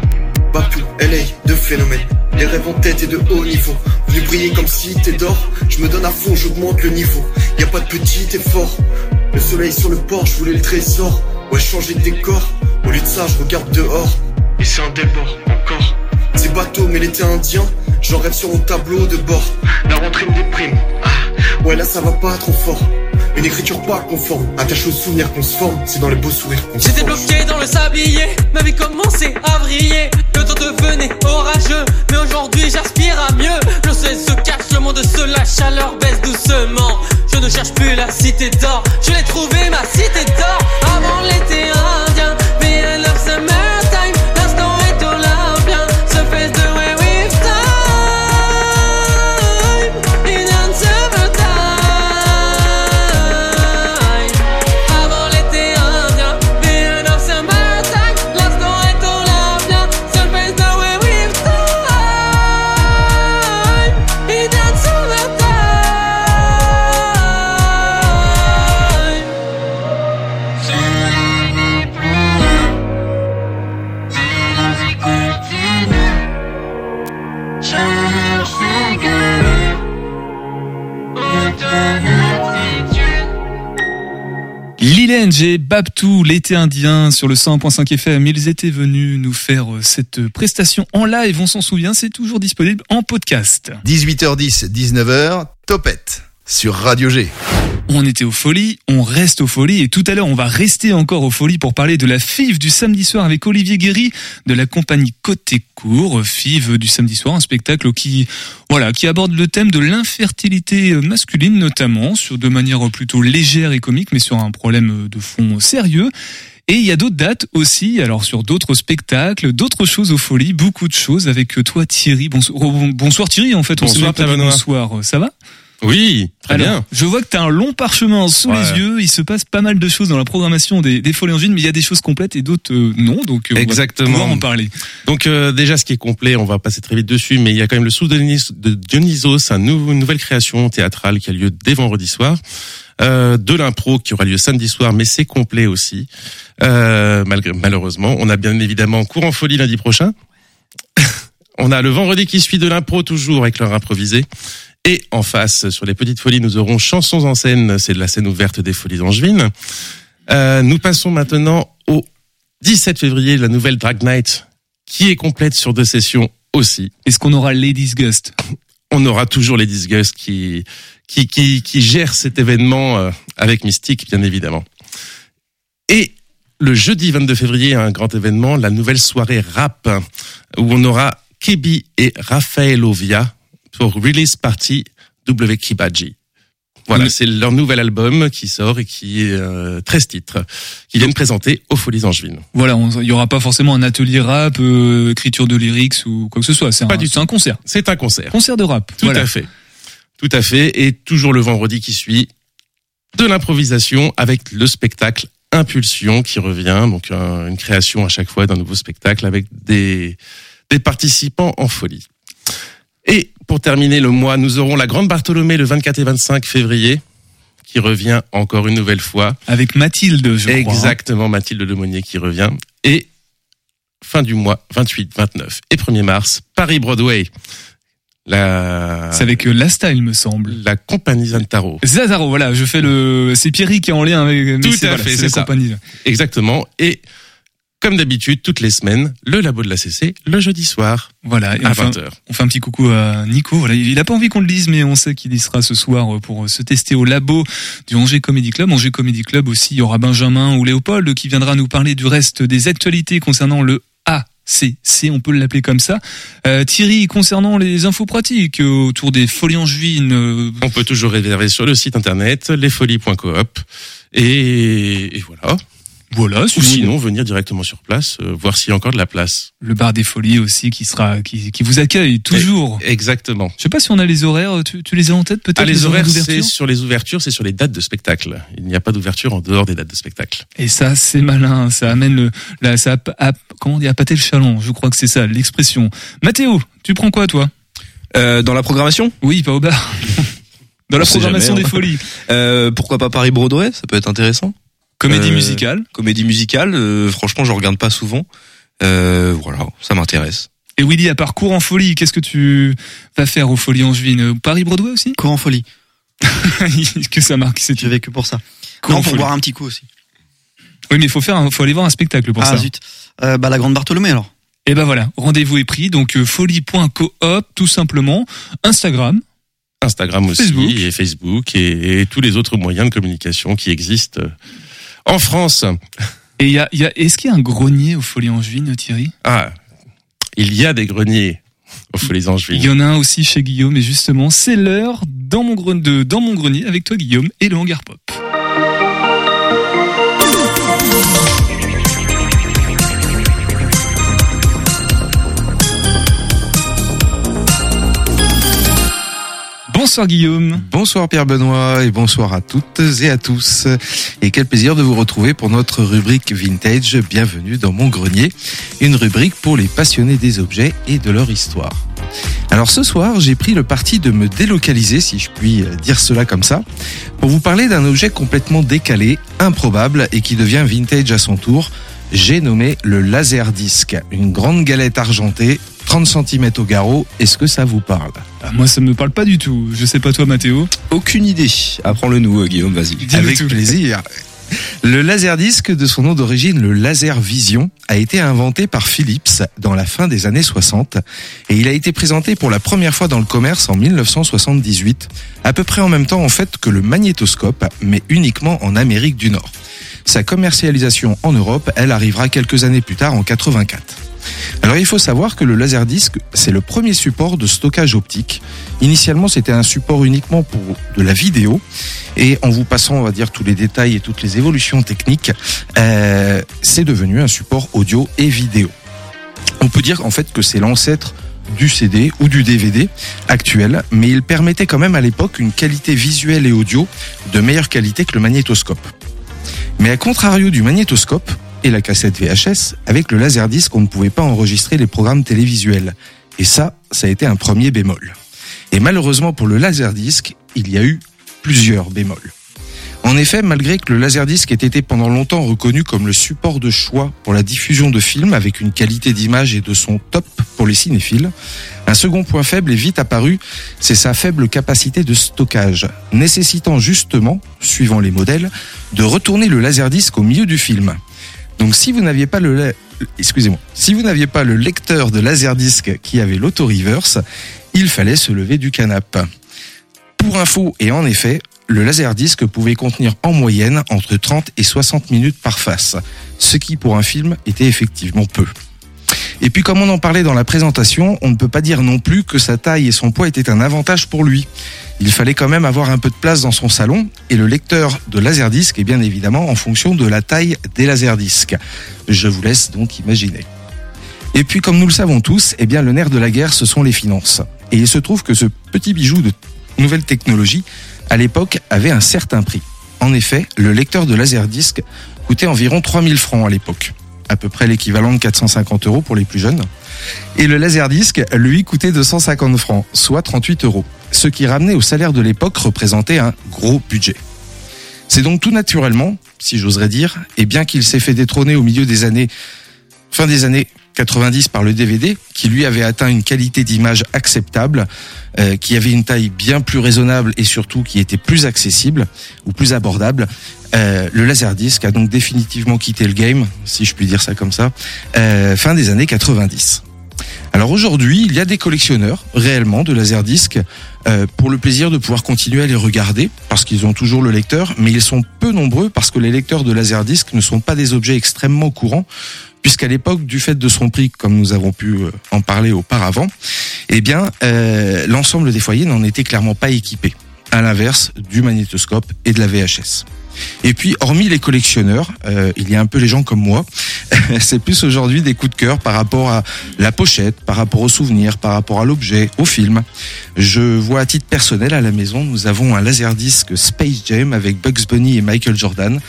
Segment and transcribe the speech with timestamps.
[0.52, 2.00] Bapou, LA, deux phénomènes.
[2.36, 3.74] des rêves en tête et de haut niveau.
[4.08, 5.36] Venu briller comme si t'es d'or,
[5.68, 7.24] je me donne à fond, j'augmente le niveau.
[7.58, 8.76] Y a pas de petit effort.
[9.32, 11.22] Le soleil sur le port, je voulais le trésor.
[11.52, 12.48] Ouais, changer de décor.
[12.84, 14.10] Au lieu de ça, je regarde dehors.
[14.58, 15.96] Et c'est un débord, encore.
[16.34, 17.64] C'est bateau, mais l'été indien,
[18.02, 19.44] j'en rêve sur mon tableau de bord.
[19.88, 20.76] La rentrée me déprime.
[21.04, 22.80] Ah, ouais, là ça va pas trop fort.
[23.36, 26.62] Une écriture pas conforme, attache aux souvenirs qu'on se forme, c'est dans les beaux sourires
[26.72, 30.10] qu'on J'étais bloqué dans le sablier, ma vie commençait à vriller.
[30.34, 33.60] Le temps devenait orageux, mais aujourd'hui j'aspire à mieux.
[33.86, 36.98] Le soleil se cache, le monde se lâche, chaleur baisse doucement.
[37.32, 40.58] Je ne cherche plus la cité d'or, je l'ai trouvé ma cité d'or.
[40.96, 41.70] Avant l'été
[42.08, 42.36] indien,
[85.42, 90.28] Et Babtou, l'été indien, sur le 100.5 FM, ils étaient venus nous faire euh, cette
[90.28, 93.72] prestation en live, on s'en souvient, c'est toujours disponible en podcast.
[93.86, 97.28] 18h10, 19h, Topette sur Radio G.
[97.88, 100.92] On était aux folies, on reste aux folies et tout à l'heure on va rester
[100.92, 104.10] encore aux folies pour parler de la FIV du samedi soir avec Olivier Guéry
[104.46, 108.26] de la compagnie Côté Court, FIV du samedi soir, un spectacle qui
[108.68, 113.78] voilà, qui aborde le thème de l'infertilité masculine notamment sur de manière plutôt légère et
[113.78, 116.10] comique mais sur un problème de fond sérieux.
[116.66, 120.52] Et il y a d'autres dates aussi, alors sur d'autres spectacles, d'autres choses aux folies,
[120.52, 122.28] beaucoup de choses avec toi Thierry.
[122.28, 122.60] Bonsoir,
[122.92, 124.50] bonsoir Thierry en fait, on se Bonsoir, Benoît.
[124.50, 125.30] bonsoir, ça va?
[125.82, 126.84] Oui, très alors, bien.
[126.92, 128.56] Je vois que tu as un long parchemin sous Ouais.
[128.72, 129.00] les yeux.
[129.00, 131.60] Il se passe pas mal de choses dans la programmation des, des Folies Angines, mais
[131.62, 133.20] il y a des choses complètes et d'autres euh, non.
[133.26, 134.10] Donc, euh, on va Exactement.
[134.10, 134.68] pouvoir en parler.
[135.06, 137.56] Donc euh, déjà, ce qui est complet, on va passer très vite dessus, mais il
[137.56, 140.68] y a quand même le sous de Dionys- de Dionysos, un nou- une nouvelle création
[140.68, 142.36] théâtrale qui a lieu dès vendredi soir.
[143.00, 146.06] Euh, de l'impro qui aura lieu samedi soir, mais c'est complet aussi.
[146.62, 150.12] Euh, malgré, malheureusement, on a bien évidemment cours en folie lundi prochain.
[151.60, 154.24] On a le vendredi qui suit de l'impro toujours avec leur improvisé.
[154.86, 157.78] Et en face, sur les petites folies, nous aurons chansons en scène.
[157.78, 159.50] C'est de la scène ouverte des folies d'Angevine.
[160.30, 162.04] Euh, nous passons maintenant au
[162.62, 164.46] 17 février, la nouvelle Drag Night,
[164.86, 166.92] qui est complète sur deux sessions aussi.
[167.04, 168.32] Est-ce qu'on aura Ladies Gust
[168.90, 170.64] On aura toujours les Disgust qui,
[171.06, 174.64] qui, qui, qui gèrent cet événement euh, avec Mystique, bien évidemment.
[175.88, 176.14] Et
[176.58, 179.88] le jeudi 22 février, un grand événement, la nouvelle soirée rap,
[180.58, 183.34] où on aura Kebi et Raphaël Ovia
[183.72, 184.84] pour Release Party
[185.26, 186.14] W Kibaji.
[186.88, 190.44] Voilà, c'est leur nouvel album qui sort et qui est euh, 13 titres,
[190.88, 192.40] qui viennent présenter aux Folies Angevines.
[192.52, 196.40] Voilà, il y aura pas forcément un atelier rap, euh, écriture de lyrics ou quoi
[196.40, 196.72] que ce soit.
[196.72, 197.58] C'est un, Pas du c'est un concert.
[197.64, 198.30] C'est un concert.
[198.32, 198.90] Concert de rap.
[198.98, 199.20] Tout voilà.
[199.20, 199.46] à fait.
[200.16, 200.82] Tout à fait.
[200.84, 202.28] Et toujours le vendredi qui suit,
[203.16, 206.86] de l'improvisation avec le spectacle Impulsion qui revient.
[206.90, 210.16] Donc un- une création à chaque fois d'un nouveau spectacle avec des,
[210.70, 212.06] des participants en folie.
[213.06, 217.00] Et pour terminer le mois, nous aurons la Grande Bartholomée le 24 et 25 février
[217.66, 219.36] qui revient encore une nouvelle fois.
[219.46, 220.54] Avec Mathilde, je crois.
[220.54, 220.58] hein.
[220.58, 222.50] Exactement, Mathilde Lemonnier qui revient.
[222.84, 223.06] Et
[224.04, 227.26] fin du mois, 28, 29 et 1er mars, Paris Broadway.
[228.26, 229.10] La...
[229.12, 230.52] C'est avec euh, Lasta, il me semble.
[230.64, 231.80] La compagnie Zantaro.
[231.84, 233.32] Zazaro, voilà, je fais le.
[233.34, 234.60] C'est Pierry qui est en lien avec.
[234.60, 235.40] Tout à voilà, fait, c'est c'est la ça.
[235.40, 235.74] compagnie.
[236.04, 236.66] Exactement.
[236.78, 237.00] Et
[237.80, 241.64] comme d'habitude, toutes les semaines, le labo de la CC, le jeudi soir, Voilà, et
[241.64, 242.08] à enfin, 20h.
[242.28, 243.56] on fait un petit coucou à Nico.
[243.58, 245.74] Voilà, il a pas envie qu'on le dise, mais on sait qu'il y sera ce
[245.74, 247.44] soir euh, pour se tester au labo
[247.86, 248.70] du Angers Comedy Club.
[248.70, 252.06] Angers Comedy Club aussi, il y aura Benjamin ou Léopold qui viendra nous parler du
[252.06, 255.98] reste des actualités concernant le ACC, on peut l'appeler comme ça.
[256.46, 261.12] Euh, Thierry, concernant les infos pratiques euh, autour des folies angevines, euh, On peut toujours
[261.12, 263.60] réserver sur le site internet lesfolies.coop.
[264.12, 265.56] Et, et voilà.
[266.12, 269.06] Voilà, Ou sinon- venir directement sur place, euh, voir s'il y a encore de la
[269.06, 269.52] place.
[269.60, 272.80] le bar des folies aussi qui sera qui, qui vous accueille toujours.
[272.82, 273.48] Exactement.
[273.56, 275.60] Je sais pas si on a les horaires, tu, tu les as en tête peut-être
[275.60, 278.42] Ah, les horaires, c'est sur les ouvertures, c'est sur les dates de spectacle.
[278.58, 280.46] Il n'y a pas d'ouverture en dehors des dates de spectacle.
[280.58, 281.70] Et ça, c'est malin.
[281.70, 284.60] Ça amène le, là, ça, a- a- comment on dit, à pâter le chaland.
[284.60, 285.90] Je crois que c'est ça, l'expression.
[286.24, 287.48] Mathéo, tu prends quoi, toi?
[288.16, 289.12] Euh, dans la programmation?
[289.22, 289.94] Oui, pas au bar.
[290.90, 291.70] Dans la On programmation jamais, des hein.
[291.70, 291.98] folies.
[292.32, 294.52] Euh, pourquoi pas Paris Broadway Ça peut être intéressant.
[295.00, 295.82] Comédie Euh, musicale.
[295.92, 296.74] Comédie musicale.
[296.74, 298.24] euh, franchement, je regarde pas souvent.
[298.82, 300.50] Euh, voilà, ça m'intéresse.
[300.78, 302.74] Et Willy, à part cours en folie, qu'est-ce que tu
[303.16, 305.12] vas faire aux Folies Angevines Paris Broadway aussi?
[305.18, 305.64] Cours en folie.
[307.10, 308.40] que ça marque, c'est J'ai vécu pour ça.
[308.82, 309.82] Cours en non, pour boire un petit coup aussi.
[310.90, 312.56] Oui, mais il faut faire, un- faut aller voir un spectacle pour ah ça.
[312.56, 312.80] zut.
[313.22, 314.32] Euh, bah la Grande Bartholomé alors.
[314.66, 315.88] Et ben voilà, rendez-vous est pris.
[315.90, 317.12] Donc euh, folie.coop,
[317.54, 318.26] tout simplement.
[318.62, 319.20] Instagram.
[319.82, 320.70] Instagram aussi Facebook.
[320.76, 324.28] et Facebook et, et tous les autres moyens de communication qui existent euh,
[325.06, 325.64] en France.
[326.38, 328.30] Et il y a, il y a, est-ce qu'il y a un grenier aux Folies
[328.30, 329.10] Angevines, Thierry?
[329.24, 329.52] Ah,
[330.36, 331.42] il y a des greniers
[331.92, 332.62] aux Folies Il Angevines.
[332.62, 336.02] y en a un aussi chez Guillaume, et justement, c'est l'heure dans mon grenier, de,
[336.02, 338.00] dans mon grenier avec toi, Guillaume, et le hangar pop.
[349.90, 350.60] Bonsoir Guillaume.
[350.70, 353.66] Bonsoir Pierre Benoît et bonsoir à toutes et à tous.
[354.22, 356.96] Et quel plaisir de vous retrouver pour notre rubrique vintage.
[357.10, 358.30] Bienvenue dans mon grenier,
[358.80, 361.72] une rubrique pour les passionnés des objets et de leur histoire.
[362.52, 366.24] Alors ce soir, j'ai pris le parti de me délocaliser, si je puis dire cela
[366.24, 366.62] comme ça,
[367.18, 371.68] pour vous parler d'un objet complètement décalé, improbable et qui devient vintage à son tour.
[372.12, 377.06] J'ai nommé le Laserdisc, une grande galette argentée, 30 cm au garrot.
[377.18, 378.12] Est-ce que ça vous parle?
[378.42, 379.68] Ah, moi, ça me parle pas du tout.
[379.72, 380.68] Je sais pas toi, Mathéo.
[380.90, 381.50] Aucune idée.
[381.84, 382.96] Apprends-le nous, euh, Guillaume, vas-y.
[383.14, 383.46] Avec tout.
[383.48, 384.02] plaisir.
[384.82, 389.74] Le laserdisc, de son nom d'origine, le Laser Vision, a été inventé par Philips dans
[389.74, 390.96] la fin des années 60
[391.48, 395.08] et il a été présenté pour la première fois dans le commerce en 1978,
[395.44, 399.16] à peu près en même temps en fait que le magnétoscope, mais uniquement en Amérique
[399.16, 399.52] du Nord.
[400.04, 404.09] Sa commercialisation en Europe, elle arrivera quelques années plus tard en 84.
[404.62, 408.42] Alors il faut savoir que le laserdisc, c'est le premier support de stockage optique.
[408.80, 410.60] Initialement, c'était un support uniquement pour
[410.96, 411.60] de la vidéo.
[412.16, 415.32] Et en vous passant, on va dire, tous les détails et toutes les évolutions techniques,
[415.78, 418.70] euh, c'est devenu un support audio et vidéo.
[419.60, 421.14] On peut dire en fait que c'est l'ancêtre
[421.58, 422.88] du CD ou du DVD
[423.28, 426.86] actuel, mais il permettait quand même à l'époque une qualité visuelle et audio
[427.32, 428.86] de meilleure qualité que le magnétoscope.
[429.78, 431.30] Mais à contrario du magnétoscope
[431.64, 435.94] et la cassette VHS, avec le laserdisc, on ne pouvait pas enregistrer les programmes télévisuels.
[436.38, 438.14] Et ça, ça a été un premier bémol.
[438.72, 441.00] Et malheureusement pour le laserdisc, il y a eu
[441.42, 442.32] plusieurs bémols.
[443.02, 446.70] En effet, malgré que le laserdisc ait été pendant longtemps reconnu comme le support de
[446.70, 450.66] choix pour la diffusion de films avec une qualité d'image et de son top pour
[450.66, 451.30] les cinéphiles,
[451.86, 453.38] un second point faible est vite apparu,
[453.80, 458.50] c'est sa faible capacité de stockage, nécessitant justement, suivant les modèles,
[458.92, 460.94] de retourner le laserdisc au milieu du film.
[461.60, 462.74] Donc si vous n'aviez pas le
[463.18, 467.18] excusez-moi, si vous n'aviez pas le lecteur de laserdisc qui avait l'auto-reverse,
[467.74, 469.22] il fallait se lever du canapé.
[470.16, 475.10] Pour info et en effet, le laserdisc pouvait contenir en moyenne entre 30 et 60
[475.10, 475.96] minutes par face,
[476.38, 478.46] ce qui pour un film était effectivement peu.
[479.42, 481.98] Et puis comme on en parlait dans la présentation, on ne peut pas dire non
[481.98, 484.46] plus que sa taille et son poids étaient un avantage pour lui.
[485.00, 487.98] Il fallait quand même avoir un peu de place dans son salon et le lecteur
[488.08, 491.56] de laserdisc est bien évidemment en fonction de la taille des laserdiscs.
[492.08, 493.46] Je vous laisse donc imaginer.
[494.34, 496.66] Et puis comme nous le savons tous, eh bien le nerf de la guerre ce
[496.66, 497.40] sont les finances.
[497.72, 499.32] Et il se trouve que ce petit bijou de
[499.78, 500.64] nouvelle technologie
[501.08, 502.62] à l'époque avait un certain prix.
[503.00, 504.82] En effet, le lecteur de laserdisc
[505.26, 506.92] coûtait environ 3000 francs à l'époque,
[507.30, 509.62] à peu près l'équivalent de 450 euros pour les plus jeunes.
[510.36, 513.84] Et le laserdisc, lui, coûtait 250 francs, soit 38 euros.
[514.10, 517.14] Ce qui ramenait au salaire de l'époque représentait un gros budget.
[518.08, 521.86] C'est donc tout naturellement, si j'oserais dire, et bien qu'il s'est fait détrôner au milieu
[521.86, 522.26] des années,
[523.12, 527.86] fin des années 90 par le DVD, qui lui avait atteint une qualité d'image acceptable,
[528.38, 532.06] euh, qui avait une taille bien plus raisonnable et surtout qui était plus accessible
[532.46, 533.26] ou plus abordable.
[533.74, 537.52] Euh, le Laserdisc a donc définitivement quitté le game, si je puis dire ça comme
[537.52, 537.70] ça,
[538.16, 539.82] euh, fin des années 90.
[540.52, 543.58] Alors aujourd'hui, il y a des collectionneurs réellement de Laserdisc
[544.08, 547.30] euh, pour le plaisir de pouvoir continuer à les regarder parce qu'ils ont toujours le
[547.30, 550.74] lecteur, mais ils sont peu nombreux parce que les lecteurs de Laserdisc ne sont pas
[550.74, 552.04] des objets extrêmement courants
[552.62, 556.26] puisqu'à l'époque, du fait de son prix, comme nous avons pu euh, en parler auparavant,
[556.88, 560.14] eh bien, euh, l'ensemble des foyers n'en était clairement pas équipé,
[560.50, 563.04] à l'inverse du magnétoscope et de la VHS.
[563.64, 566.64] Et puis, hormis les collectionneurs, euh, il y a un peu les gens comme moi.
[567.40, 569.42] C'est plus aujourd'hui des coups de cœur par rapport à
[569.78, 572.82] la pochette, par rapport aux souvenirs, par rapport à l'objet, au film.
[573.36, 577.60] Je vois à titre personnel à la maison, nous avons un laserdisc Space Jam avec
[577.60, 579.00] Bugs Bunny et Michael Jordan.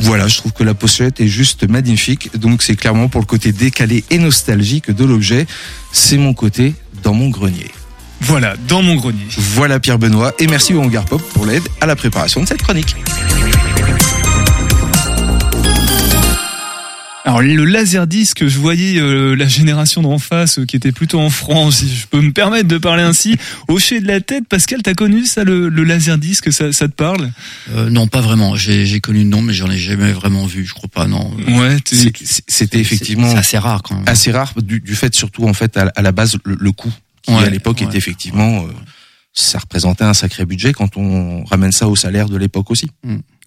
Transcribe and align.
Voilà, 0.00 0.28
je 0.28 0.38
trouve 0.38 0.52
que 0.52 0.64
la 0.64 0.74
pochette 0.74 1.20
est 1.20 1.28
juste 1.28 1.68
magnifique. 1.68 2.36
Donc 2.38 2.62
c'est 2.62 2.76
clairement 2.76 3.08
pour 3.08 3.20
le 3.20 3.26
côté 3.26 3.52
décalé 3.52 4.04
et 4.10 4.18
nostalgique 4.18 4.90
de 4.90 5.04
l'objet. 5.04 5.46
C'est 5.92 6.18
mon 6.18 6.34
côté 6.34 6.74
dans 7.02 7.14
mon 7.14 7.28
grenier. 7.28 7.70
Voilà, 8.20 8.54
dans 8.68 8.82
mon 8.82 8.96
grenier. 8.96 9.26
Voilà 9.36 9.80
Pierre 9.80 9.98
Benoît 9.98 10.32
et 10.38 10.46
merci 10.46 10.74
au 10.74 10.80
Hangar 10.80 11.04
Pop 11.04 11.22
pour 11.34 11.46
l'aide 11.46 11.64
à 11.80 11.86
la 11.86 11.96
préparation 11.96 12.42
de 12.42 12.48
cette 12.48 12.62
chronique. 12.62 12.96
Alors 17.26 17.40
le 17.40 17.64
laserdisc, 17.64 18.46
je 18.46 18.58
voyais 18.58 19.00
euh, 19.00 19.34
la 19.34 19.48
génération 19.48 20.02
d'en 20.02 20.18
face 20.18 20.58
euh, 20.58 20.66
qui 20.66 20.76
était 20.76 20.92
plutôt 20.92 21.18
en 21.20 21.30
France, 21.30 21.76
si 21.78 21.88
je 21.96 22.06
peux 22.06 22.20
me 22.20 22.32
permettre 22.32 22.68
de 22.68 22.76
parler 22.76 23.02
ainsi, 23.02 23.38
hocher 23.68 24.00
de 24.02 24.06
la 24.06 24.20
tête. 24.20 24.46
Pascal, 24.46 24.82
t'as 24.82 24.92
connu 24.92 25.24
ça, 25.24 25.42
le, 25.42 25.70
le 25.70 25.84
laserdisc, 25.84 26.52
ça, 26.52 26.70
ça 26.74 26.86
te 26.86 26.92
parle? 26.92 27.30
Euh, 27.72 27.88
non, 27.88 28.08
pas 28.08 28.20
vraiment. 28.20 28.56
J'ai 28.56 28.84
j'ai 28.84 29.00
connu 29.00 29.20
le 29.20 29.24
nom, 29.30 29.40
mais 29.40 29.54
j'en 29.54 29.70
ai 29.70 29.78
jamais 29.78 30.12
vraiment 30.12 30.44
vu. 30.44 30.66
Je 30.66 30.74
crois 30.74 30.90
pas. 30.90 31.06
Non. 31.06 31.30
Ouais, 31.48 31.78
C'était 31.86 32.78
effectivement 32.78 33.30
c'est 33.30 33.38
assez 33.38 33.58
rare 33.58 33.82
quand 33.82 33.94
même. 33.94 34.04
assez 34.06 34.30
rare 34.30 34.52
du, 34.62 34.80
du 34.80 34.94
fait 34.94 35.14
surtout 35.14 35.48
en 35.48 35.54
fait 35.54 35.78
à, 35.78 35.90
à 35.96 36.02
la 36.02 36.12
base 36.12 36.36
le, 36.44 36.56
le 36.60 36.72
coût 36.72 36.92
qui 37.22 37.32
Ouais, 37.32 37.44
à 37.44 37.48
l'époque 37.48 37.78
ouais. 37.80 37.86
était 37.86 37.96
effectivement 37.96 38.64
euh, 38.64 38.68
ça 39.34 39.58
représentait 39.58 40.04
un 40.04 40.14
sacré 40.14 40.46
budget 40.46 40.72
quand 40.72 40.96
on 40.96 41.44
ramène 41.44 41.72
ça 41.72 41.88
au 41.88 41.96
salaire 41.96 42.28
de 42.28 42.36
l'époque 42.36 42.70
aussi. 42.70 42.86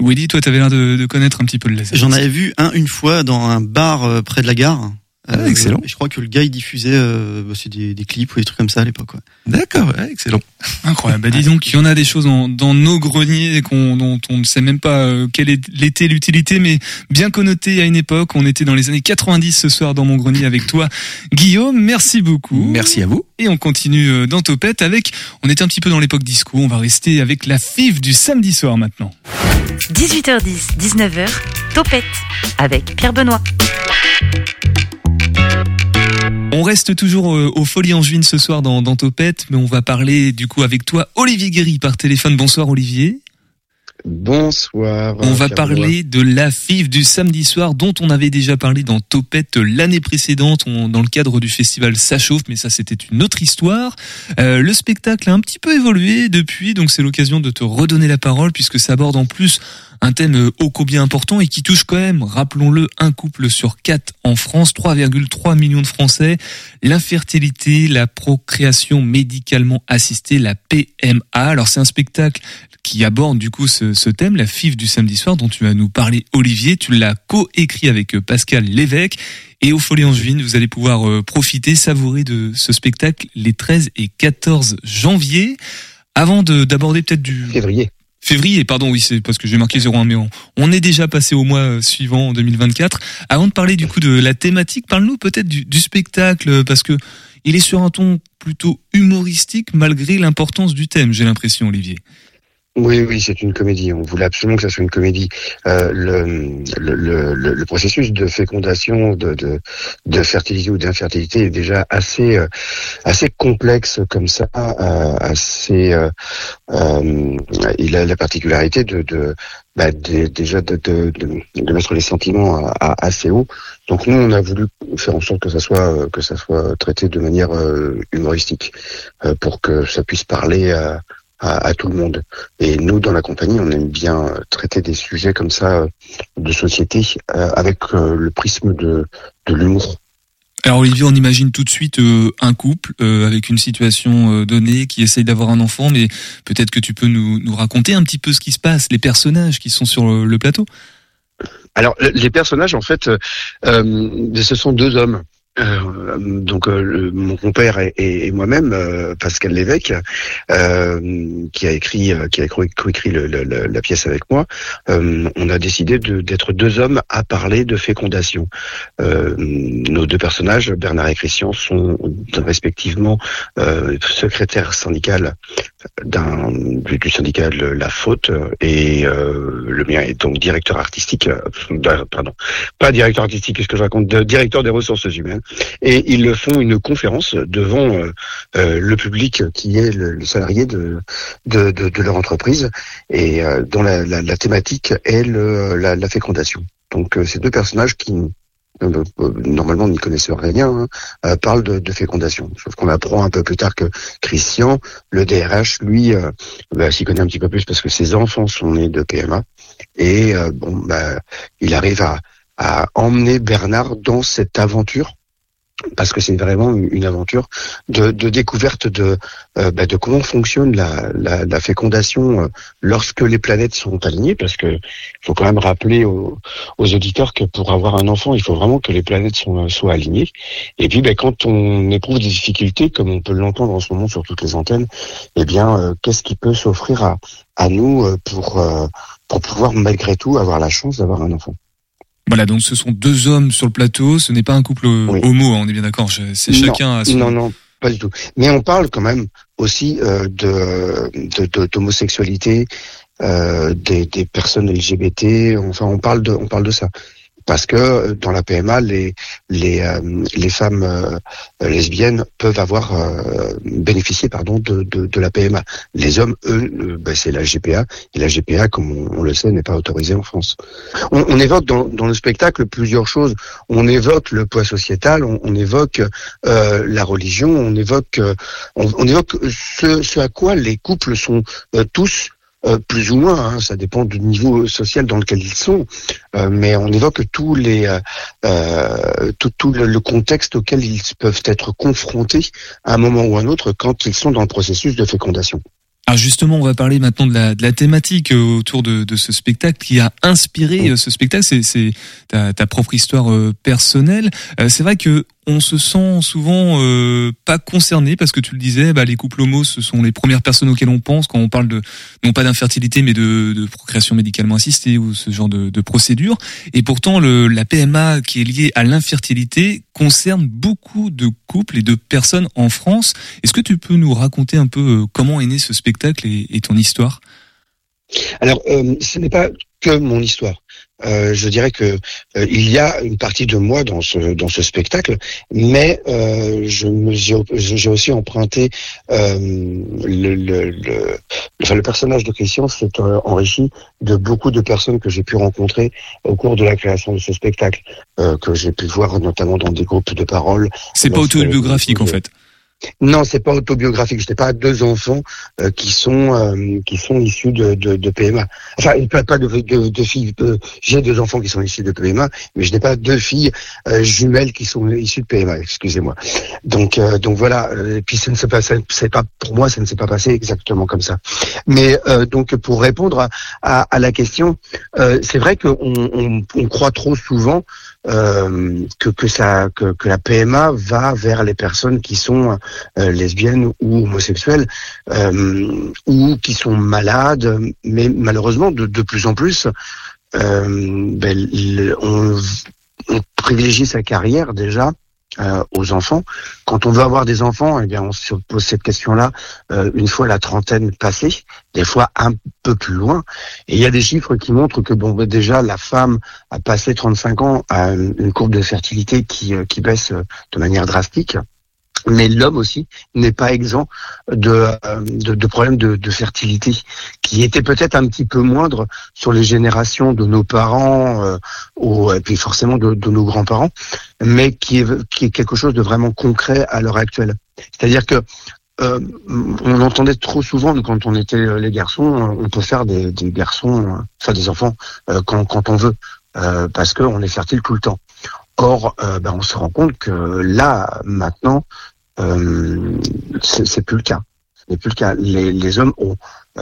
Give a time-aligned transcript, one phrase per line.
[0.02, 2.02] Willy, toi, t'avais l'air de, de connaître un petit peu le laserdisc.
[2.02, 4.92] J'en avais vu un une fois dans un bar euh, près de la gare.
[5.30, 5.80] Ah, excellent.
[5.84, 8.40] et je crois que le gars il diffusait euh, bah, c'est des, des clips ou
[8.40, 9.14] des trucs comme ça à l'époque.
[9.14, 9.20] Ouais.
[9.46, 10.40] D'accord, ouais, excellent.
[10.86, 11.24] Incroyable.
[11.24, 14.20] Bah, dis donc, il y en a des choses dans, dans nos greniers qu'on, dont
[14.30, 17.96] on ne sait même pas euh, quelle est l'était l'utilité, mais bien connoté à une
[17.98, 18.36] époque.
[18.36, 20.88] On était dans les années 90 ce soir dans mon grenier avec toi,
[21.34, 21.78] Guillaume.
[21.80, 22.64] Merci beaucoup.
[22.72, 23.26] Merci à vous.
[23.38, 25.12] Et on continue euh, dans Topette avec,
[25.44, 26.58] on était un petit peu dans l'époque disco.
[26.58, 29.12] On va rester avec la FIF du samedi soir maintenant.
[29.94, 31.28] 18h10, 19h,
[31.74, 32.04] Topette
[32.58, 33.42] avec Pierre Benoît.
[36.60, 39.84] On reste toujours euh, aux Folies Angevines ce soir dans, dans Topette, mais on va
[39.84, 42.36] parler du coup avec toi, Olivier Guéry, par téléphone.
[42.36, 43.20] Bonsoir Olivier.
[44.06, 45.16] Bonsoir.
[45.20, 49.00] On va parler de la FIF du samedi soir dont on avait déjà parlé dans
[49.00, 53.22] Topette l'année précédente on- dans le cadre du festival Ça chauffe, mais ça c'était une
[53.22, 53.96] autre histoire.
[54.40, 58.08] Euh, le spectacle a un petit peu évolué depuis, donc c'est l'occasion de te redonner
[58.08, 59.60] la parole puisque ça aborde en plus
[60.02, 63.78] un thème euh, ô combien important et qui touche quand même, rappelons-le, un couple sur
[63.82, 66.38] quatre en France, 3,3 millions de Français,
[66.84, 71.22] l'infertilité, la procréation médicalement assistée, la PMA.
[71.32, 72.42] Alors c'est un spectacle
[72.84, 75.90] qui aborde du coup ce, thème, la FIF du samedi soir dont tu vas nous
[75.90, 76.78] parler Olivier.
[76.78, 79.18] Tu l'as co-écrit avec euh, Pascal Lévesque.
[79.62, 83.90] Et au Folie Angevine, vous allez pouvoir euh, profiter, savourer de ce spectacle les 13
[83.96, 85.58] et 14 janvier.
[86.16, 87.46] Avant de- d'aborder peut-être du...
[87.48, 87.90] Février.
[88.28, 91.34] Février, pardon, oui, c'est parce que j'ai marqué 01, mais on, on est déjà passé
[91.34, 93.00] au mois suivant, en 2024.
[93.30, 96.98] Avant de parler du coup de la thématique, parle-nous peut-être du, spectacle, parce que
[97.46, 101.96] il est sur un ton plutôt humoristique malgré l'importance du thème, j'ai l'impression, Olivier.
[102.80, 103.92] Oui, oui, c'est une comédie.
[103.92, 105.30] On voulait absolument que ça soit une comédie.
[105.66, 106.24] Euh, le,
[106.78, 106.94] le,
[107.34, 109.60] le, le- processus de fécondation, de, de,
[110.06, 112.48] de fertilité ou d'infertilité est déjà assez, euh,
[113.04, 115.92] assez complexe comme ça, euh, assez.
[115.92, 116.12] euh,
[116.70, 117.38] euh,
[117.80, 119.34] il a la particularité de, de
[119.76, 121.12] bah, déjà de, de,
[121.74, 123.48] mettre les sentiments à, à- assez haut.
[123.90, 124.66] Donc nous, on a voulu
[124.98, 128.72] faire en sorte que ça soit que ça soit traité de manière euh, humoristique
[129.40, 130.72] pour que ça puisse parler
[131.40, 132.24] à, à tout le monde.
[132.60, 135.88] Et nous, dans la compagnie, on aime bien euh, traiter des sujets comme ça euh,
[136.38, 139.06] de société euh, avec le prisme de,
[139.46, 139.98] de l'humour.
[140.64, 144.46] Alors Olivier, on imagine tout de suite euh, un couple euh, avec une situation euh,
[144.46, 146.08] donnée qui essaye d'avoir un enfant, mais
[146.46, 148.98] peut-être que tu peux nous, nous raconter un petit peu ce qui se passe, les
[148.98, 150.66] personnages qui sont sur le plateau.
[151.76, 153.08] Alors, le- les personnages, en fait,
[153.64, 155.22] ce sont deux hommes.
[155.60, 159.94] Euh, donc euh, le- mon compère et, et- et moi-même, euh, Pascal Lévesque,
[160.52, 164.46] euh, qui a écrit, euh, qui a co- coécrit la pièce avec moi,
[164.88, 168.48] on a décidé de- d'être deux hommes à parler de fécondation.
[169.00, 171.98] Nos deux personnages, Bernard et Christian, sont
[172.38, 173.18] respectivement
[174.02, 175.36] secrétaires syndical
[176.04, 181.30] d'un du, du syndicat La Faute et le mien est donc directeur artistique,
[182.12, 182.34] pardon,
[182.80, 185.42] pas directeur artistique, qu'est-ce que je raconte, directeur des ressources humaines
[185.82, 188.12] et ils font une conférence devant euh,
[188.56, 191.00] euh, le public qui est le, le salarié de,
[191.46, 192.70] de, de, de leur entreprise
[193.10, 196.66] et euh, dont la, la, la thématique est le, la, la fécondation.
[196.92, 198.14] Donc ces deux personnages qui
[198.82, 200.88] normalement n'y connaissent rien,
[201.24, 202.52] hein, parlent de, de fécondation.
[202.64, 203.86] Sauf qu'on apprend un peu plus tard que
[204.22, 204.80] Christian,
[205.10, 206.32] le DRH, lui, euh,
[206.74, 209.44] bah, s'y connaît un petit peu plus parce que ses enfants sont nés de PMA
[209.96, 211.20] et euh, bon, bah,
[211.60, 212.20] il arrive à,
[212.58, 215.17] à emmener Bernard dans cette aventure
[215.96, 217.50] parce que c'est vraiment une aventure
[217.88, 219.18] de, de découverte de,
[219.58, 222.48] euh, bah, de comment fonctionne la, la, la fécondation euh,
[222.82, 224.80] lorsque les planètes sont alignées, parce que
[225.22, 226.40] faut quand même rappeler aux,
[226.78, 229.94] aux auditeurs que pour avoir un enfant, il faut vraiment que les planètes soient, soient
[229.94, 230.30] alignées.
[230.78, 234.08] Et puis, bah, quand on éprouve des difficultés, comme on peut l'entendre en ce moment
[234.08, 234.88] sur toutes les antennes,
[235.36, 237.18] eh bien, euh, qu'est-ce qui peut s'offrir à,
[237.56, 238.88] à nous euh, pour, euh,
[239.28, 241.54] pour pouvoir malgré tout avoir la chance d'avoir un enfant?
[242.28, 244.86] Voilà, donc ce sont deux hommes sur le plateau, ce n'est pas un couple
[245.24, 247.18] homo, hein, on est bien d'accord, c'est chacun à son...
[247.18, 248.10] Non, non, pas du tout.
[248.36, 252.66] Mais on parle quand même aussi euh, de de- de- d'homosexualité,
[253.22, 255.58] euh, des, des personnes LGBT.
[255.58, 256.90] Enfin, on parle de on parle de ça.
[257.48, 259.16] Parce que euh, dans la PMA, les
[259.50, 261.18] les euh, les femmes euh,
[261.68, 265.64] lesbiennes peuvent avoir euh, bénéficié pardon de, de, de la PMA.
[265.96, 269.52] Les hommes, eux, euh, ben, c'est la GPA et la GPA, comme on, le sait,
[269.52, 270.56] n'est pas autorisée en France.
[271.12, 273.34] On, on évoque dans, dans le spectacle plusieurs choses.
[273.70, 276.02] On évoque le poids sociétal, on, on évoque
[276.46, 278.20] euh, la religion, on évoque
[278.76, 281.44] on, évoque ce, ce à quoi les couples sont
[281.94, 282.30] tous
[282.68, 285.86] euh, plus ou moins, hein, ça dépend du niveau social dans lequel ils sont,
[286.36, 288.00] euh, mais on évoque tous les, euh,
[288.46, 292.50] euh, tout, le, contexte auquel ils peuvent être confrontés
[292.84, 295.62] à un moment ou à un autre quand ils sont dans le processus de fécondation.
[296.08, 300.12] Alors justement, on va parler maintenant de la, thématique autour de, ce spectacle qui a
[300.24, 301.44] inspiré ce spectacle.
[301.44, 301.92] C'est,
[302.30, 303.26] ta, ta propre histoire
[303.62, 304.30] personnelle.
[304.70, 308.94] C'est vrai que on se sent souvent euh, pas concerné parce que tu le disais,
[308.94, 311.68] bah, les couples homos ce sont les premières personnes auxquelles on pense quand on parle
[311.70, 311.82] de
[312.24, 316.38] non pas d'infertilité mais de, procréation médicalement assistée ou ce genre de, de procédure.
[316.74, 321.96] Et pourtant, la PMA qui est liée à l'infertilité concerne beaucoup de couples et de
[321.96, 323.14] personnes en France.
[323.44, 326.48] Est-ce que tu peux nous raconter un peu euh, comment est né ce spectacle et,
[326.50, 327.22] et ton histoire?
[328.40, 329.50] Alors, euh, ce n'est pas
[329.82, 330.62] que mon histoire.
[331.06, 334.48] Euh, je dirais que euh, il y a une partie de moi dans ce dans
[334.48, 335.18] ce spectacle,
[335.52, 338.72] mais euh, je me j'ai aussi emprunté
[339.12, 341.20] euh, le, le, le,
[341.62, 343.70] enfin, le personnage de Christian s'est euh, enrichi
[344.02, 345.92] de beaucoup de personnes que j'ai pu rencontrer
[346.24, 347.82] au cours de la création de ce spectacle,
[348.20, 350.68] euh, que j'ai pu voir notamment dans des groupes de parole.
[350.96, 352.32] C'est pas autobiographique en fait.
[353.02, 354.20] Non, c'est pas autobiographique.
[354.22, 355.22] Je n'ai pas deux enfants
[355.62, 358.46] euh, qui sont euh, qui sont issus de, de, de PMA.
[358.78, 360.34] Enfin, pas, pas de, de, de filles.
[360.42, 363.52] euh, J'ai deux enfants qui sont issus de PMA, mais je n'ai pas deux filles
[363.88, 365.58] euh, jumelles qui sont issues de PMA.
[365.60, 366.16] Excusez-moi.
[366.64, 367.70] Donc donc, donc voilà.
[367.72, 370.08] euh, Et puis ça ne s'est pas, c'est pas pour moi, ça ne s'est pas
[370.08, 371.18] passé exactement comme ça.
[371.66, 373.30] Mais euh, donc pour répondre à,
[373.64, 374.58] à, à la question,
[375.00, 377.64] euh, c'est vrai qu'on on, on croit trop souvent
[378.08, 382.58] euh, que que ça que, que la PMA va vers les personnes qui sont
[382.98, 384.68] euh, lesbiennes ou homosexuelles
[385.10, 389.68] euh, ou qui sont malades, mais malheureusement de, plus en plus,
[390.36, 392.38] euh, ben, on,
[393.10, 394.92] on privilégie sa carrière déjà
[395.40, 396.24] euh, aux enfants.
[396.66, 399.32] Quand on veut avoir des enfants, eh bien, on se pose cette question-là
[399.94, 401.44] une fois la trentaine passée,
[401.76, 402.32] des fois un
[402.64, 403.24] peu plus loin.
[403.68, 406.18] Et il y a des chiffres qui montrent que bon, ben, déjà la femme
[406.50, 411.38] a passé 35 ans à une courbe de fertilité qui, baisse de manière drastique.
[412.10, 413.88] Mais l'homme aussi n'est pas exempt
[414.32, 416.72] de, euh, de, de problèmes de, de fertilité,
[417.22, 421.38] qui étaient peut-être un petit peu moindres sur les générations de nos parents, euh,
[421.76, 423.72] ou, et puis forcément de, de nos grands-parents,
[424.24, 427.36] mais qui est, qui est quelque chose de vraiment concret à l'heure actuelle.
[427.58, 428.22] C'est-à-dire que
[428.80, 432.86] euh, on entendait trop souvent quand on était euh, les garçons, euh, on peut faire
[432.86, 434.76] des, des garçons, enfin des enfants
[435.10, 435.96] euh, quand, quand on veut,
[436.38, 438.00] euh, parce qu'on est fertile tout le temps.
[438.60, 441.64] Or, ben, on se rend compte que là, maintenant,
[442.20, 442.98] euh,
[443.42, 444.22] c'est plus le cas.
[444.56, 445.14] Ce n'est plus le cas.
[445.16, 446.16] Les, les hommes ont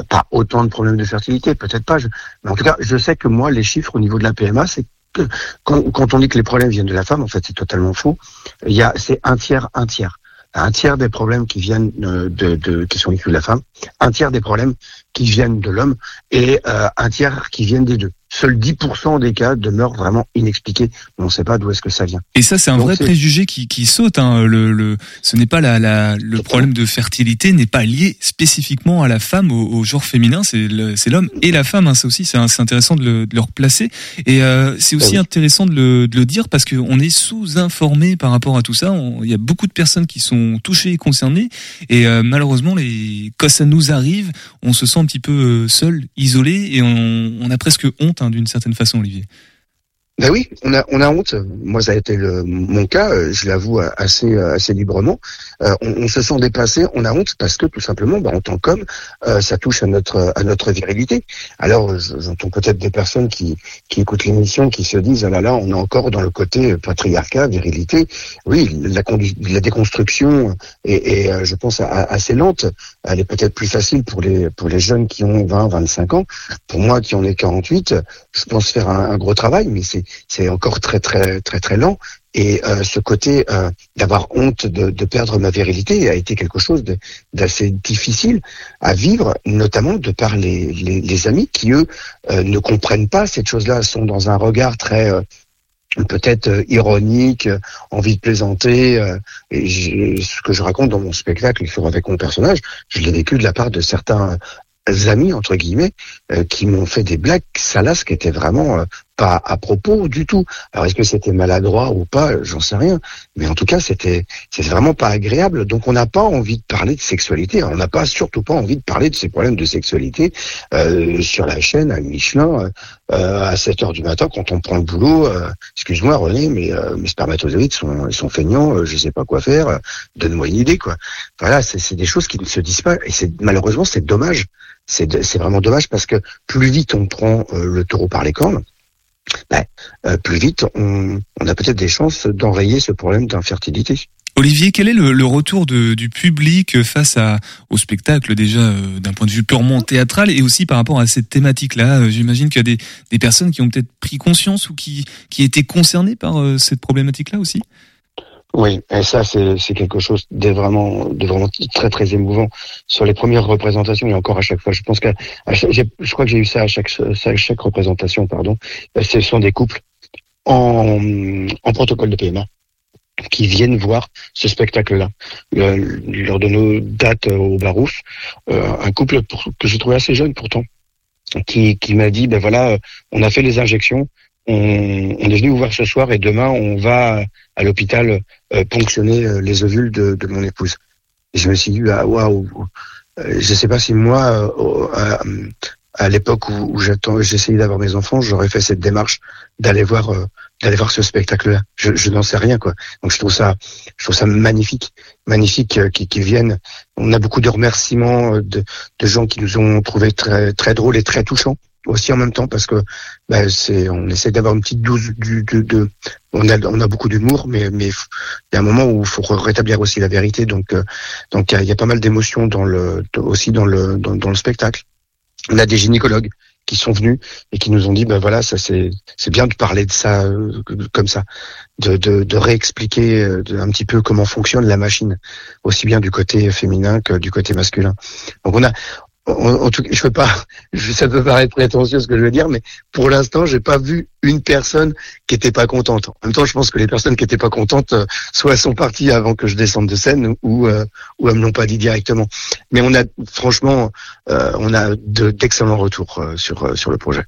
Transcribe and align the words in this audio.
pas 0.09 0.25
autant 0.31 0.63
de 0.63 0.69
problèmes 0.69 0.97
de 0.97 1.05
fertilité, 1.05 1.55
peut-être 1.55 1.85
pas. 1.85 1.97
je- 1.97 2.07
mais 2.43 2.51
en 2.51 2.55
tout 2.55 2.63
cas, 2.63 2.75
je 2.79 2.97
sais 2.97 3.15
que 3.15 3.27
moi, 3.27 3.51
les 3.51 3.63
chiffres 3.63 3.95
au 3.95 3.99
niveau 3.99 4.17
de 4.19 4.23
la 4.23 4.33
PMA, 4.33 4.67
c'est 4.67 4.85
que 5.13 5.27
quand, 5.63 5.81
quand 5.91 6.13
on 6.13 6.19
dit 6.19 6.27
que 6.27 6.37
les 6.37 6.43
problèmes 6.43 6.69
viennent 6.69 6.85
de 6.85 6.93
la 6.93 7.05
femme, 7.05 7.21
en 7.23 7.27
fait, 7.27 7.43
c'est 7.47 7.53
totalement 7.53 7.93
faux. 7.93 8.17
Il 8.67 8.73
y 8.73 8.81
a, 8.81 8.93
c'est 8.97 9.19
un 9.23 9.37
tiers, 9.37 9.69
un 9.73 9.85
tiers. 9.85 10.17
Un 10.57 10.71
tiers 10.71 10.97
des 10.97 11.09
problèmes 11.09 11.47
qui 11.47 11.59
viennent 11.59 11.91
euh, 12.03 12.29
de, 12.29 12.55
de 12.55 12.85
qui 12.85 12.97
sont 12.97 13.11
issus 13.11 13.27
de 13.27 13.33
la 13.33 13.41
femme, 13.41 13.59
un 13.99 14.11
tiers 14.11 14.31
des 14.31 14.39
problèmes 14.39 14.73
qui 15.11 15.25
viennent 15.25 15.59
de 15.59 15.69
l'homme 15.69 15.95
et 16.31 16.61
euh, 16.65 16.87
un 16.95 17.09
tiers 17.09 17.49
qui 17.49 17.65
viennent 17.65 17.83
des 17.83 17.97
deux. 17.97 18.11
Seuls 18.37 18.57
10% 18.57 19.21
des 19.21 19.31
cas 19.33 19.55
demeurent 19.55 19.93
vraiment 19.93 20.27
inexpliqués. 20.35 20.89
On 21.17 21.25
ne 21.25 21.29
sait 21.29 21.45
pas 21.45 21.57
d'où 21.57 21.71
est-ce 21.71 21.81
que 21.81 21.89
ça 21.89 22.03
vient. 22.03 22.19
Et 22.35 22.41
ça, 22.41 22.57
c'est 22.57 22.69
un 22.69 22.77
Donc, 22.77 22.87
vrai 22.87 22.97
préjugé 22.97 23.45
qui, 23.45 23.69
qui 23.69 23.85
saute. 23.85 24.19
Hein. 24.19 24.43
Le, 24.43 24.73
le, 24.73 24.97
ce 25.21 25.37
n'est 25.37 25.45
pas 25.45 25.61
la, 25.61 25.79
la, 25.79 26.17
le 26.17 26.41
problème 26.41 26.73
de 26.73 26.85
fertilité 26.85 27.53
n'est 27.53 27.65
pas 27.65 27.85
lié 27.85 28.17
spécifiquement 28.19 29.03
à 29.03 29.07
la 29.07 29.19
femme, 29.19 29.53
au, 29.53 29.69
au 29.77 29.83
genre 29.85 30.03
féminin. 30.03 30.41
C'est 30.43 30.67
l'homme 30.67 31.29
et 31.41 31.51
la 31.51 31.63
femme. 31.63 31.87
Hein. 31.87 31.93
Ça 31.93 32.07
aussi, 32.07 32.25
c'est 32.25 32.37
intéressant 32.37 32.95
de 32.95 33.05
le, 33.05 33.25
de 33.25 33.35
le 33.35 33.41
replacer. 33.41 33.89
Et 34.25 34.43
euh, 34.43 34.75
c'est 34.79 34.97
aussi 34.97 35.11
oui. 35.11 35.17
intéressant 35.17 35.65
de 35.65 35.73
le, 35.73 36.07
de 36.09 36.17
le 36.17 36.25
dire 36.25 36.49
parce 36.49 36.65
qu'on 36.65 36.99
est 36.99 37.09
sous-informé 37.09 38.17
par 38.17 38.31
rapport 38.31 38.57
à 38.57 38.63
tout 38.63 38.73
ça. 38.73 38.93
Il 39.23 39.29
y 39.29 39.33
a 39.33 39.37
beaucoup 39.37 39.67
de 39.67 39.71
personnes 39.71 40.07
qui 40.07 40.19
sont 40.19 40.59
touchées 40.61 40.91
et 40.91 40.97
concernées. 40.97 41.47
Et 41.87 42.05
euh, 42.05 42.21
malheureusement, 42.21 42.75
les, 42.75 43.31
quand 43.37 43.49
ça 43.49 43.63
nous 43.63 43.93
arrive, 43.93 44.31
on 44.61 44.73
se 44.73 44.85
sent 44.85 44.99
un 44.99 45.05
petit 45.05 45.19
peu 45.19 45.31
euh, 45.31 45.67
seul, 45.69 46.03
isolé, 46.17 46.71
et 46.73 46.81
on, 46.81 47.33
on 47.41 47.49
a 47.49 47.57
presque 47.57 47.87
honte 47.99 48.21
hein, 48.21 48.24
d'une 48.29 48.47
certaine 48.47 48.73
façon, 48.73 48.99
Olivier. 48.99 49.25
Ben 50.17 50.29
oui, 50.29 50.47
on 50.63 50.73
a, 50.73 50.85
on 50.93 51.01
a 51.01 51.09
honte. 51.09 51.35
Moi, 51.61 51.81
ça 51.81 51.91
a 51.91 51.95
été 51.95 52.15
mon 52.15 52.85
cas, 52.87 53.09
euh, 53.09 53.33
je 53.33 53.49
l'avoue 53.49 53.81
euh, 53.81 53.89
assez, 53.97 54.33
euh, 54.33 54.53
assez 54.53 54.73
librement. 54.73 55.19
On, 55.81 56.07
se 56.07 56.21
sent 56.21 56.39
dépassé, 56.39 56.85
on 56.93 57.03
a 57.03 57.11
honte 57.11 57.35
parce 57.37 57.57
que 57.57 57.65
tout 57.65 57.81
simplement, 57.81 58.19
ben, 58.19 58.33
en 58.33 58.39
tant 58.39 58.57
qu'homme, 58.57 58.85
ça 59.41 59.57
touche 59.57 59.83
à 59.83 59.87
notre, 59.87 60.31
à 60.37 60.43
notre 60.43 60.71
virilité. 60.71 61.25
Alors, 61.59 61.97
je- 61.99 62.17
j'entends 62.19 62.49
peut-être 62.49 62.77
des 62.77 62.91
personnes 62.91 63.27
qui, 63.27 63.57
qui 63.89 64.01
écoutent 64.01 64.23
l'émission, 64.25 64.69
qui 64.69 64.85
se 64.85 64.97
disent, 64.97 65.25
ah 65.25 65.29
là 65.29 65.41
là, 65.41 65.53
on 65.55 65.67
est 65.67 65.73
encore 65.73 66.11
dans 66.11 66.21
le 66.21 66.29
côté 66.29 66.77
patriarcat, 66.77 67.47
virilité. 67.47 68.07
Oui, 68.45 68.69
la, 68.81 69.01
la 69.49 69.59
déconstruction 69.59 70.55
est, 70.85 71.43
je 71.45 71.55
pense, 71.55 71.81
assez 71.81 72.35
lente. 72.35 72.65
Elle 73.07 73.19
est 73.19 73.25
peut-être 73.25 73.53
plus 73.53 73.67
facile 73.67 74.03
pour 74.03 74.21
les, 74.21 74.49
pour 74.49 74.69
les 74.69 74.79
jeunes 74.79 75.07
qui 75.07 75.23
ont 75.23 75.45
20, 75.45 75.67
25 75.67 76.13
ans. 76.13 76.25
Pour 76.67 76.79
moi, 76.79 77.01
qui 77.01 77.15
en 77.15 77.23
ai 77.23 77.35
48, 77.35 77.95
je 78.31 78.45
pense 78.45 78.69
faire 78.69 78.89
un, 78.89 79.17
gros 79.17 79.33
travail, 79.33 79.67
mais 79.67 79.81
c'est 79.83 80.03
c'est 80.27 80.49
encore 80.49 80.79
très 80.79 80.99
très 80.99 81.41
très 81.41 81.59
très 81.59 81.77
lent. 81.77 81.97
Et 82.33 82.61
euh, 82.65 82.83
ce 82.83 82.99
côté 82.99 83.45
euh, 83.49 83.71
d'avoir 83.95 84.27
honte 84.31 84.65
de, 84.67 84.89
de 84.89 85.05
perdre 85.05 85.39
ma 85.39 85.51
virilité 85.51 86.09
a 86.09 86.15
été 86.15 86.35
quelque 86.35 86.59
chose 86.59 86.83
d'assez 87.33 87.69
difficile 87.69 88.41
à 88.81 88.93
vivre, 88.93 89.35
notamment 89.45 89.93
de 89.93 90.11
par 90.11 90.35
les, 90.35 90.73
les, 90.73 91.27
amis 91.27 91.47
qui 91.47 91.71
eux 91.71 91.87
euh, 92.29 92.43
ne 92.43 92.59
comprennent 92.59 93.07
pas 93.07 93.25
cette 93.25 93.47
chose-là, 93.47 93.83
sont 93.83 94.03
dans 94.03 94.29
un 94.29 94.35
regard 94.35 94.75
très 94.75 95.09
peut-être 96.03 96.47
euh, 96.47 96.63
ironique, 96.67 97.47
euh, 97.47 97.59
envie 97.91 98.15
de 98.15 98.19
plaisanter. 98.19 98.99
euh, 98.99 99.17
et 99.51 100.21
ce 100.21 100.41
que 100.41 100.53
je 100.53 100.61
raconte 100.63 100.89
dans 100.89 100.99
mon 100.99 101.13
spectacle 101.13 101.65
sur 101.67 101.87
avec 101.87 102.07
mon 102.07 102.17
personnage, 102.17 102.59
je 102.89 102.99
l'ai 102.99 103.11
vécu 103.11 103.37
de 103.37 103.43
la 103.43 103.53
part 103.53 103.71
de 103.71 103.81
certains 103.81 104.37
amis 105.07 105.33
entre 105.33 105.55
guillemets 105.55 105.93
qui 106.49 106.67
m'ont 106.67 106.85
fait 106.85 107.01
des 107.01 107.17
blagues 107.17 107.41
salaces 107.57 108.03
qui 108.03 108.13
étaient 108.13 108.31
vraiment 108.31 108.85
pas 109.17 109.41
à 109.45 109.57
propos 109.57 110.07
du 110.07 110.25
tout. 110.25 110.45
Alors 110.73 110.85
est-ce 110.85 110.95
que 110.95 111.03
c'était 111.03 111.31
maladroit 111.31 111.91
ou 111.91 112.05
pas 112.05 112.43
J'en 112.43 112.59
sais 112.59 112.75
rien. 112.75 112.99
Mais 113.35 113.47
en 113.47 113.53
tout 113.55 113.65
cas, 113.65 113.79
c'était 113.79 114.25
c'est 114.49 114.63
vraiment 114.65 114.93
pas 114.93 115.07
agréable. 115.09 115.65
Donc 115.65 115.87
on 115.87 115.93
n'a 115.93 116.05
pas 116.05 116.21
envie 116.23 116.57
de 116.57 116.63
parler 116.67 116.95
de 116.95 117.01
sexualité. 117.01 117.63
On 117.63 117.75
n'a 117.75 117.87
pas 117.87 118.05
surtout 118.05 118.43
pas 118.43 118.53
envie 118.53 118.75
de 118.77 118.81
parler 118.81 119.09
de 119.09 119.15
ces 119.15 119.29
problèmes 119.29 119.55
de 119.55 119.65
sexualité 119.65 120.33
euh, 120.73 121.21
sur 121.21 121.45
la 121.45 121.59
chaîne 121.61 121.91
à 121.91 121.99
Michelin 121.99 122.69
euh, 123.11 123.43
à 123.43 123.55
7 123.55 123.83
heures 123.83 123.93
du 123.93 124.03
matin 124.03 124.27
quand 124.33 124.51
on 124.51 124.59
prend 124.59 124.75
le 124.77 124.81
boulot. 124.83 125.27
euh, 125.27 125.49
Excuse-moi 125.77 126.17
René, 126.17 126.49
mais 126.49 126.71
euh, 126.73 126.97
mes 126.97 127.07
spermatozoïdes 127.07 127.73
sont 127.73 128.09
sont 128.11 128.29
feignants. 128.29 128.75
euh, 128.75 128.85
je 128.85 128.97
sais 128.97 129.11
pas 129.11 129.25
quoi 129.25 129.41
faire. 129.41 129.67
euh, 129.67 129.77
Donne-moi 130.15 130.47
une 130.47 130.55
idée 130.55 130.77
quoi. 130.77 130.95
Voilà, 131.39 131.61
c'est 131.61 131.95
des 131.95 132.05
choses 132.05 132.27
qui 132.27 132.39
ne 132.39 132.45
se 132.45 132.59
disent 132.59 132.81
pas 132.81 132.95
et 133.05 133.11
c'est 133.11 133.31
malheureusement 133.41 133.85
c'est 133.85 134.03
dommage. 134.05 134.45
C'est 134.87 135.37
vraiment 135.37 135.61
dommage 135.61 135.89
parce 135.89 136.05
que 136.05 136.17
plus 136.47 136.69
vite 136.69 136.93
on 136.93 137.07
prend 137.07 137.45
euh, 137.53 137.65
le 137.65 137.83
taureau 137.85 138.07
par 138.07 138.23
les 138.23 138.33
cornes, 138.33 138.61
ben, 139.49 139.63
euh, 140.05 140.17
plus 140.17 140.37
vite 140.37 140.65
on, 140.75 141.19
a 141.39 141.55
peut-être 141.55 141.77
des 141.77 141.87
chances 141.87 142.27
d'enrayer 142.27 142.79
ce 142.79 142.91
problème 142.91 143.27
d'infertilité. 143.27 143.99
Olivier, 144.37 144.73
quel 144.73 144.89
est 144.89 144.93
le, 144.93 145.25
retour 145.25 145.65
du 145.65 146.09
public 146.09 146.83
face 146.83 147.17
au 147.69 147.77
spectacle 147.77 148.35
déjà 148.35 148.59
euh, 148.59 148.99
d'un 148.99 149.13
point 149.13 149.27
de 149.27 149.31
vue 149.31 149.43
purement 149.43 149.81
théâtral 149.81 150.29
et 150.29 150.41
aussi 150.41 150.65
par 150.65 150.77
rapport 150.77 150.99
à 150.99 151.07
cette 151.07 151.29
thématique-là? 151.29 152.01
Euh, 152.01 152.09
J'imagine 152.09 152.49
qu'il 152.49 152.67
y 152.67 152.73
a 152.73 152.77
des, 153.09 153.19
personnes 153.19 153.51
qui 153.51 153.61
ont 153.61 153.69
peut-être 153.69 153.87
pris 154.01 154.17
conscience 154.17 154.69
ou 154.69 154.75
qui, 154.75 155.05
étaient 155.39 155.63
concernées 155.63 156.17
par 156.17 156.59
cette 156.59 156.81
problématique-là 156.81 157.39
aussi? 157.39 157.61
Oui, 158.57 158.79
et 158.89 159.03
ça 159.03 159.25
c'est 159.25 159.73
quelque 159.73 159.99
chose 159.99 160.27
de 160.31 160.49
vraiment 160.49 161.09
de 161.09 161.27
vraiment 161.27 161.49
très 161.73 161.89
très 161.89 162.13
émouvant 162.13 162.47
sur 162.87 163.03
les 163.03 163.13
premières 163.13 163.45
représentations 163.45 164.07
et 164.07 164.13
encore 164.13 164.37
à 164.37 164.41
chaque 164.41 164.61
fois. 164.61 164.71
Je 164.71 164.81
pense 164.81 165.01
que 165.01 165.09
je 165.51 166.13
crois 166.13 166.23
que 166.23 166.31
j'ai 166.31 166.37
eu 166.37 166.45
ça 166.45 166.61
à 166.61 166.67
chaque 166.67 166.89
représentation 167.59 168.27
pardon. 168.27 168.57
Euh, 168.97 169.01
Ce 169.01 169.19
sont 169.19 169.39
des 169.39 169.51
couples 169.51 169.81
en 170.45 171.39
protocole 171.73 172.11
de 172.11 172.15
PMA 172.15 172.45
qui 173.29 173.45
viennent 173.45 173.77
voir 173.77 174.07
ce 174.33 174.47
spectacle-là. 174.47 175.09
Euh, 175.57 175.99
lors 176.07 176.39
de 176.39 176.47
nos 176.47 176.79
dates 176.79 177.27
euh, 177.27 177.37
au 177.37 177.57
Barouf, 177.57 178.01
un 178.47 178.91
couple 178.93 179.21
que 179.59 179.67
j'ai 179.67 179.79
trouvé 179.79 179.97
assez 179.97 180.15
jeune 180.15 180.33
pourtant, 180.33 180.63
qui, 181.45 181.77
qui 181.77 181.93
m'a 181.95 182.09
dit, 182.09 182.27
ben 182.27 182.39
voilà, 182.39 182.77
on 183.11 183.21
a 183.23 183.29
fait 183.29 183.41
les 183.41 183.59
injections, 183.59 184.07
on, 184.47 185.15
on 185.19 185.29
est 185.29 185.37
venu 185.37 185.57
voir 185.57 185.73
ce 185.73 185.85
soir 185.85 186.11
et 186.11 186.19
demain 186.19 186.49
on 186.49 186.77
va 186.77 187.23
à 187.55 187.63
l'hôpital 187.63 188.21
euh, 188.53 188.65
ponctionner 188.65 189.25
euh, 189.25 189.41
les 189.41 189.63
ovules 189.63 189.91
de, 189.91 190.15
de 190.15 190.27
mon 190.27 190.43
épouse. 190.43 190.75
Et 191.33 191.37
je 191.37 191.49
me 191.49 191.55
suis 191.55 191.71
dit, 191.71 191.81
ah, 191.89 192.05
waouh, 192.05 192.47
euh, 193.19 193.35
je 193.39 193.53
sais 193.53 193.67
pas 193.67 193.79
si 193.79 193.93
moi, 193.93 194.53
à, 194.93 195.19
à 195.93 196.09
l'époque 196.09 196.49
où, 196.49 196.71
où 196.73 196.79
j'attends, 196.79 197.21
j'essayais 197.21 197.57
d'avoir 197.57 197.79
mes 197.79 197.95
enfants, 197.95 198.21
j'aurais 198.21 198.49
fait 198.49 198.61
cette 198.61 198.79
démarche 198.79 199.19
d'aller 199.59 199.83
voir, 199.83 200.11
d'aller 200.61 200.75
voir 200.75 200.91
ce 200.91 201.01
spectacle-là. 201.01 201.61
Je, 201.75 201.95
je 201.95 202.09
n'en 202.09 202.21
sais 202.21 202.37
rien, 202.37 202.57
quoi. 202.57 202.73
Donc 203.01 203.11
je 203.11 203.17
trouve 203.17 203.31
ça, 203.31 203.55
je 203.97 204.03
trouve 204.03 204.15
ça 204.15 204.25
magnifique, 204.25 204.91
magnifique 205.27 205.79
qu'ils 205.91 206.23
viennent. 206.23 206.59
On 206.97 207.13
a 207.13 207.19
beaucoup 207.19 207.41
de 207.41 207.49
remerciements 207.49 208.37
de, 208.37 208.63
de 208.99 209.07
gens 209.07 209.27
qui 209.27 209.39
nous 209.39 209.57
ont 209.57 209.81
trouvé 209.81 210.11
très, 210.11 210.51
très 210.53 210.73
drôles 210.73 210.97
et 210.97 211.03
très 211.03 211.23
touchants 211.23 211.55
aussi 211.85 212.11
en 212.13 212.17
même 212.17 212.31
temps 212.31 212.47
parce 212.47 212.65
que 212.65 212.81
ben, 213.29 213.49
c'est 213.49 213.89
on 213.89 214.07
essaie 214.07 214.31
d'avoir 214.31 214.53
une 214.55 214.61
petite 214.61 214.81
dose 214.81 215.11
du 215.17 215.43
de, 215.43 215.61
de 215.61 215.89
on 216.33 216.47
a 216.49 216.57
on 216.65 216.81
a 216.81 216.87
beaucoup 216.87 217.09
d'humour 217.09 217.47
mais 217.47 217.69
mais 217.69 217.87
il 217.89 218.53
y 218.53 218.55
a 218.55 218.59
un 218.59 218.63
moment 218.63 218.85
où 218.85 219.01
il 219.01 219.07
faut 219.07 219.21
rétablir 219.21 219.79
aussi 219.79 219.99
la 219.99 220.07
vérité. 220.07 220.45
Donc 220.45 220.73
euh, 220.73 220.83
donc 221.31 221.51
il 221.51 221.63
y 221.63 221.71
a- 221.71 221.75
pas 221.75 221.85
mal 221.85 221.99
d'émotions 221.99 222.47
dans 222.47 222.63
le 222.65 223.03
aussi 223.17 223.51
dans 223.51 223.65
le 223.65 223.97
dans, 223.97 224.15
dans 224.15 224.29
le 224.29 224.35
spectacle. 224.35 224.83
On 225.51 225.59
a 225.59 225.65
des 225.65 225.77
gynécologues 225.77 226.29
qui 226.65 226.75
sont 226.75 226.93
venus 226.93 227.19
et 227.51 227.59
qui 227.59 227.69
nous 227.69 227.87
ont 227.87 227.93
dit 227.93 228.05
ben 228.05 228.17
voilà 228.17 228.41
ça 228.41 228.57
c'est 228.57 228.89
c'est 229.17 229.29
bien 229.29 229.45
de 229.45 229.53
parler 229.53 229.85
de 229.85 229.91
ça 229.91 230.23
euh, 230.23 230.63
comme 230.93 231.07
ça 231.07 231.23
de 231.77 231.95
de, 231.97 232.23
de 232.23 232.37
réexpliquer 232.37 233.23
euh, 233.23 233.43
un 233.59 233.69
petit 233.69 233.85
peu 233.85 234.01
comment 234.01 234.25
fonctionne 234.25 234.65
la 234.65 234.77
machine 234.77 235.19
aussi 235.63 235.85
bien 235.85 235.99
du 235.99 236.09
côté 236.09 236.49
féminin 236.49 237.01
que 237.01 237.13
du 237.19 237.29
côté 237.29 237.53
masculin. 237.53 237.93
Donc 238.43 238.55
on 238.55 238.63
a 238.63 238.71
en, 239.27 239.69
tout 239.71 239.81
cas, 239.81 239.89
je 239.91 240.07
pas, 240.07 240.29
ça 240.73 241.07
peut 241.07 241.23
paraître 241.23 241.55
prétentieux 241.55 241.99
ce 241.99 242.07
que 242.07 242.17
je 242.17 242.23
veux 242.23 242.31
dire, 242.31 242.47
mais 242.47 242.61
pour 242.91 243.09
l'instant, 243.09 243.45
j'ai 243.45 243.59
pas 243.59 243.77
vu 243.77 244.07
une 244.21 244.41
personne 244.41 244.93
qui 245.27 245.35
était 245.35 245.51
pas 245.51 245.67
contente. 245.67 246.09
En 246.09 246.15
même 246.23 246.33
temps, 246.33 246.45
je 246.45 246.53
pense 246.53 246.71
que 246.71 246.77
les 246.77 246.87
personnes 246.87 247.15
qui 247.15 247.23
étaient 247.23 247.37
pas 247.37 247.49
contentes, 247.49 247.93
euh, 247.93 248.05
soit 248.33 248.57
sont 248.57 248.73
parties 248.73 249.11
avant 249.11 249.35
que 249.35 249.47
je 249.47 249.55
descende 249.55 249.87
de 249.87 249.95
scène, 249.95 250.35
ou 250.41 250.67
euh, 250.67 250.85
ou 251.19 251.29
elles 251.29 251.35
me 251.35 251.41
l'ont 251.41 251.51
pas 251.51 251.65
dit 251.65 251.77
directement. 251.77 252.27
Mais 252.71 252.81
on 252.81 252.93
a, 252.93 253.03
franchement, 253.31 253.91
euh, 254.29 254.51
on 254.59 254.73
a 254.73 254.95
de- 254.95 255.31
d'excellents 255.31 255.77
retours 255.77 256.19
euh, 256.19 256.37
sur 256.37 256.63
euh, 256.63 256.75
sur 256.75 256.91
le 256.91 256.97
projet. 256.97 257.23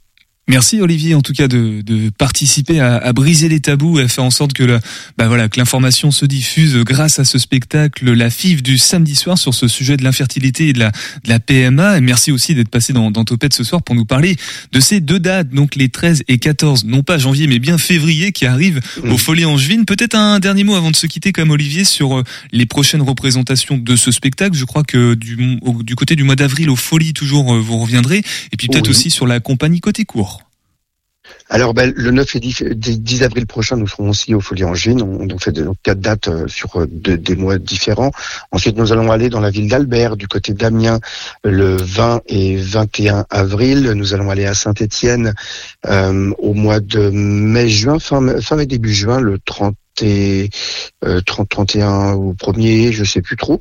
Merci 0.49 0.79
Olivier 0.79 1.13
en 1.13 1.21
tout 1.21 1.33
cas 1.33 1.49
de, 1.49 1.81
de 1.81 2.09
participer 2.09 2.79
à, 2.79 2.95
à 2.95 3.11
briser 3.11 3.49
les 3.49 3.59
tabous 3.59 3.99
et 3.99 4.03
à 4.03 4.07
faire 4.07 4.23
en 4.23 4.31
sorte 4.31 4.53
que 4.53 4.63
la, 4.63 4.79
bah 5.17 5.27
voilà 5.27 5.49
que 5.49 5.59
l'information 5.59 6.09
se 6.09 6.25
diffuse 6.25 6.77
grâce 6.85 7.19
à 7.19 7.25
ce 7.25 7.37
spectacle 7.37 8.13
La 8.13 8.29
FIV 8.29 8.63
du 8.63 8.77
samedi 8.77 9.15
soir 9.15 9.37
sur 9.37 9.53
ce 9.53 9.67
sujet 9.67 9.97
de 9.97 10.05
l'infertilité 10.05 10.69
et 10.69 10.73
de 10.73 10.79
la, 10.79 10.91
de 10.91 11.29
la 11.29 11.41
PMA 11.41 11.97
et 11.97 12.01
merci 12.01 12.31
aussi 12.31 12.55
d'être 12.55 12.69
passé 12.69 12.93
dans, 12.93 13.11
dans 13.11 13.25
Topette 13.25 13.53
ce 13.53 13.65
soir 13.65 13.81
pour 13.83 13.93
nous 13.93 14.05
parler 14.05 14.37
de 14.71 14.79
ces 14.79 15.01
deux 15.01 15.19
dates 15.19 15.49
donc 15.49 15.75
les 15.75 15.89
13 15.89 16.23
et 16.29 16.37
14 16.37 16.85
non 16.85 17.03
pas 17.03 17.17
janvier 17.17 17.47
mais 17.47 17.59
bien 17.59 17.77
février 17.77 18.31
qui 18.31 18.45
arrivent 18.45 18.79
au 19.03 19.17
Folie 19.17 19.43
Angevine. 19.43 19.83
Peut-être 19.83 20.15
un 20.15 20.39
dernier 20.39 20.63
mot 20.63 20.75
avant 20.75 20.91
de 20.91 20.95
se 20.95 21.07
quitter 21.07 21.33
comme 21.33 21.51
Olivier 21.51 21.83
sur 21.83 22.19
euh, 22.19 22.23
les 22.53 22.65
prochaines 22.65 23.01
représentations 23.01 23.77
de 23.77 23.95
ce 23.97 24.11
spectacle. 24.11 24.55
Je 24.55 24.63
crois 24.63 24.83
que 24.83 25.13
du, 25.13 25.57
au- 25.61 25.83
du 25.83 25.95
côté 25.95 26.15
du 26.15 26.23
mois 26.23 26.37
d'avril 26.37 26.69
au 26.69 26.77
Folie 26.77 27.11
toujours 27.11 27.53
euh, 27.53 27.59
vous 27.59 27.77
reviendrez. 27.79 28.19
Et 28.53 28.57
puis 28.57 28.67
peut-être 28.69 28.85
Oui. 28.85 28.91
aussi 28.91 29.09
sur 29.11 29.27
la 29.27 29.41
compagnie 29.41 29.81
côté 29.81 30.05
court 30.05 30.36
Alors, 31.49 31.73
ben, 31.73 31.93
le 31.95 32.11
9 32.11 32.35
et 32.35 32.39
10, 32.39 32.63
10 32.75 33.23
avril 33.23 33.45
prochain, 33.47 33.77
nous 33.77 33.87
serons 33.87 34.09
aussi 34.09 34.35
au 34.35 34.41
Folie 34.41 34.65
Angevine. 34.65 35.01
On, 35.01 35.27
on 35.33 35.37
fait 35.39 35.51
de- 35.53 35.63
donc 35.63 35.77
quatre 35.81 35.99
dates 35.99 36.27
euh, 36.27 36.47
sur 36.47 36.75
euh, 36.81 36.87
de- 36.91 37.15
des 37.15 37.35
mois 37.35 37.57
différents. 37.57 38.11
Ensuite, 38.51 38.77
nous 38.77 38.91
allons 38.91 39.11
aller 39.11 39.29
dans 39.29 39.39
la 39.39 39.49
ville 39.49 39.69
d'Albert, 39.69 40.17
du 40.17 40.27
côté 40.27 40.53
d'Amiens, 40.53 40.99
le 41.43 41.77
20 41.77 42.21
et 42.27 42.57
21 42.57 43.25
avril. 43.29 43.91
Nous 43.95 44.13
allons 44.13 44.29
aller 44.29 44.45
à 44.45 44.53
Saint-Étienne 44.53 45.33
euh, 45.87 46.31
au 46.39 46.53
mois 46.53 46.79
de 46.81 47.09
mai-juin, 47.11 47.99
fin, 47.99 48.41
fin 48.41 48.55
mai 48.57 48.65
début 48.65 48.93
juin, 48.93 49.21
le 49.21 49.39
30 49.39 49.75
et 50.01 50.49
euh, 51.05 51.21
30 51.25 51.47
31 51.49 52.13
ou 52.15 52.33
1er, 52.33 52.91
je 52.91 53.03
sais 53.03 53.21
plus 53.21 53.35
trop. 53.37 53.59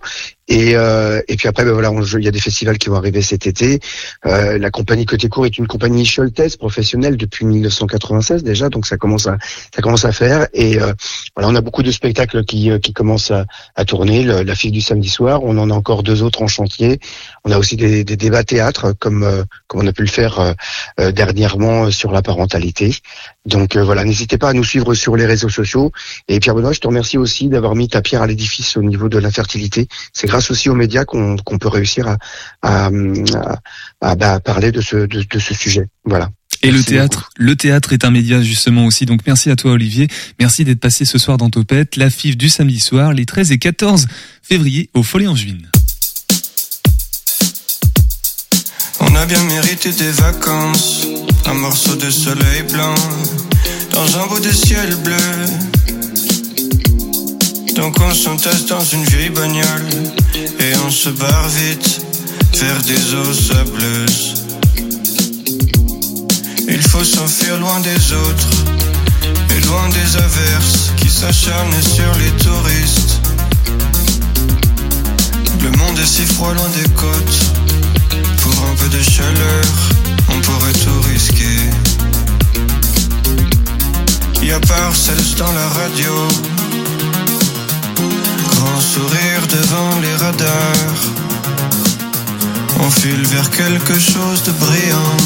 Et, 0.49 0.77
euh, 0.77 1.21
et 1.27 1.35
puis 1.37 1.49
après, 1.49 1.65
ben 1.65 1.73
voilà, 1.73 1.91
il 2.19 2.25
y 2.25 2.29
a 2.29 2.31
des 2.31 2.41
festivals 2.41 2.79
qui 2.79 2.89
vont 2.89 2.95
arriver 2.95 3.21
cet 3.21 3.49
été. 3.49 3.81
Euh, 4.27 4.59
la 4.59 4.71
compagnie 4.71 5.05
Côté 5.05 5.29
Court 5.29 5.45
est 5.45 5.59
une 5.59 5.67
compagnie 5.67 6.07
Scholtes 6.07 6.57
professionnelle 6.57 7.17
depuis 7.17 7.45
1996 7.45 8.45
déjà, 8.45 8.69
donc 8.69 8.87
ça 8.87 8.97
commence 8.97 9.27
à 9.27 9.39
ça 9.75 9.83
commence 9.83 10.05
à 10.05 10.13
faire. 10.13 10.47
Et 10.55 10.81
euh, 10.81 10.93
voilà, 11.35 11.49
on 11.51 11.55
a 11.57 11.61
beaucoup 11.61 11.83
de 11.83 11.91
spectacles 11.91 12.45
qui 12.45 12.71
euh, 12.71 12.79
qui 12.79 12.93
commencent 12.93 13.33
à, 13.33 13.45
à 13.75 13.85
tourner. 13.85 14.23
Le- 14.23 14.43
la 14.43 14.55
fille 14.55 14.71
du 14.71 14.81
samedi 14.81 15.09
soir, 15.09 15.43
on 15.43 15.59
en 15.59 15.69
a 15.69 15.75
encore 15.75 16.05
deux 16.05 16.23
autres 16.23 16.43
en 16.43 16.47
chantier. 16.47 17.01
On 17.45 17.51
a 17.51 17.59
aussi 17.59 17.75
des, 17.77 18.05
des 18.05 18.17
débats 18.17 18.45
théâtre 18.45 18.93
comme 19.01 19.25
euh, 19.25 19.43
comme 19.67 19.81
on 19.81 19.87
a 19.89 19.93
pu 19.93 20.03
le 20.03 20.09
faire 20.09 20.55
dernièrement 21.13 21.91
sur 21.91 22.13
la 22.13 22.23
parentalité. 22.23 22.95
Donc 23.47 23.77
voilà, 23.77 24.05
n'hésitez 24.05 24.39
pas 24.39 24.51
à 24.51 24.53
nous 24.53 24.65
suivre 24.65 24.95
sur 24.95 25.17
les 25.17 25.27
réseaux 25.27 25.49
sociaux. 25.49 25.91
Et 26.29 26.41
Pierre 26.41 26.55
Benoît, 26.57 26.73
je 26.73 26.81
te 26.81 26.87
remercie 26.89 27.19
aussi 27.19 27.49
d'avoir 27.49 27.77
mis 27.77 27.87
ta 27.89 28.03
pierre 28.03 28.23
à 28.23 28.27
l'édifice 28.27 28.77
au 28.77 28.83
niveau 28.83 29.09
de 29.09 29.19
l'infertilité. 29.19 29.87
C'est 30.13 30.27
grâce 30.27 30.51
aussi 30.51 30.69
aux 30.69 30.75
médias 30.75 31.05
qu'on 31.05 31.37
peut 31.37 31.69
réussir 31.69 32.09
à, 32.09 32.17
à, 32.63 32.87
à- 32.87 33.61
à, 34.01 34.17
bah, 34.17 34.41
parler 34.41 34.73
de 34.73 34.81
ce, 34.81 34.97
de, 34.97 35.23
de 35.23 35.39
ce 35.39 35.55
sujet. 35.55 35.87
Voilà. 36.05 36.31
Et 36.63 36.73
le 36.73 36.83
théâtre, 36.83 37.31
le 37.37 37.55
théâtre 37.55 37.93
est 37.93 38.05
un 38.05 38.11
média 38.11 38.43
justement 38.43 38.87
aussi. 38.87 39.07
Donc 39.07 39.21
merci 39.27 39.51
à 39.51 39.57
toi 39.57 39.73
Olivier. 39.73 40.09
Merci 40.41 40.65
d'être 40.65 40.81
passé 40.81 41.05
ce 41.05 41.17
soir 41.19 41.37
dans 41.37 41.49
Topette. 41.51 41.95
La 41.97 42.11
FIF 42.11 42.37
du 42.37 42.49
samedi 42.49 42.81
soir, 42.81 43.13
les 43.13 43.25
13 43.27 43.53
et 43.53 43.59
14 43.59 44.07
février 44.43 44.91
au 44.95 45.03
Folie 45.05 45.29
Angevine. 45.29 45.71
On 49.01 49.15
a 49.15 49.27
bien 49.27 49.43
mérité 49.45 49.93
des 49.93 50.11
vacances, 50.13 51.07
un 51.45 51.55
morceau 51.55 51.95
de 51.95 52.11
soleil 52.11 52.63
blanc 52.73 52.95
dans 53.93 54.19
un 54.19 54.27
bout 54.27 54.41
de 54.41 54.51
ciel 54.51 54.97
bleu. 55.05 55.15
Donc 57.77 57.95
on 58.01 58.15
s'entasse 58.15 58.65
dans 58.65 58.85
une 58.85 59.05
vieille 59.05 59.29
bagnole 59.29 59.87
et 60.35 60.73
on 60.87 60.91
se 60.91 61.11
barre 61.11 61.49
vite 61.49 62.01
vers 62.55 62.81
des 62.83 63.15
eaux 63.15 63.35
sableuses. 63.35 64.45
Il 66.69 66.83
faut 66.83 67.05
s'enfuir 67.05 67.59
loin 67.59 67.79
des 67.81 68.13
autres 68.15 68.49
et 69.55 69.61
loin 69.67 69.89
des 69.91 70.17
averses 70.17 70.93
qui 70.97 71.11
s'acharnent 71.11 71.83
sur 71.83 72.13
les 72.19 72.31
touristes. 72.43 73.21
Le 75.63 75.71
monde 75.77 75.99
est 75.99 76.07
si 76.07 76.25
froid 76.25 76.55
loin 76.55 76.71
des 76.71 76.91
côtes. 76.95 77.41
Pour 78.41 78.53
un 78.53 78.75
peu 78.77 78.89
de 78.89 79.03
chaleur, 79.03 79.65
on 80.31 80.41
pourrait 80.41 80.73
tout 80.73 81.09
risquer. 81.13 81.71
Y 84.43 84.53
a 84.53 84.61
Parcells 84.61 85.35
dans 85.37 85.53
la 85.53 85.69
radio. 85.69 86.56
Grand 88.67 88.81
sourire 88.81 89.47
devant 89.49 90.01
les 90.01 90.17
radars. 90.17 91.03
On 92.81 92.91
file 92.91 93.25
vers 93.27 93.49
quelque 93.51 93.99
chose 93.99 94.43
de 94.43 94.53
brillant. 94.53 95.17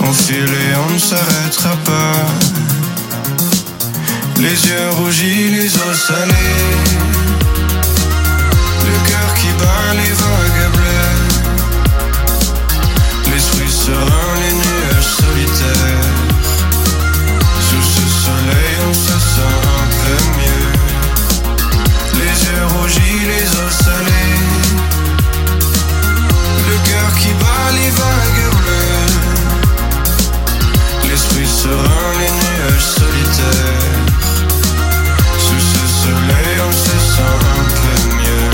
On 0.00 0.12
file 0.12 0.54
et 0.66 0.76
on 0.88 0.90
ne 0.94 0.98
s'arrêtera 0.98 1.76
pas. 1.84 2.16
Les 4.38 4.56
yeux 4.68 4.90
rougis, 4.98 5.50
les 5.50 5.76
os 5.76 5.98
salés. 6.08 6.72
Le 8.86 8.96
cœur 9.08 9.34
qui 9.38 9.50
bat 9.60 9.88
les 10.00 10.12
vagues 10.22 10.70
bleues. 10.76 11.20
L'esprit 13.30 13.70
serein, 13.70 14.32
les 14.42 14.54
nuages 14.62 15.12
solitaires. 15.22 15.93
Les 27.72 27.90
vagues. 27.90 28.44
L'esprit 31.08 31.46
serein, 31.46 32.10
les 32.20 32.32
nuages 32.40 32.88
solitaires. 33.00 34.04
Sous 35.38 35.62
ce 35.72 35.84
soleil, 36.02 36.56
on 36.68 36.72
se 36.72 36.96
sent 37.14 37.38
un 37.60 37.66
peu 37.80 37.96
mieux. 38.22 38.50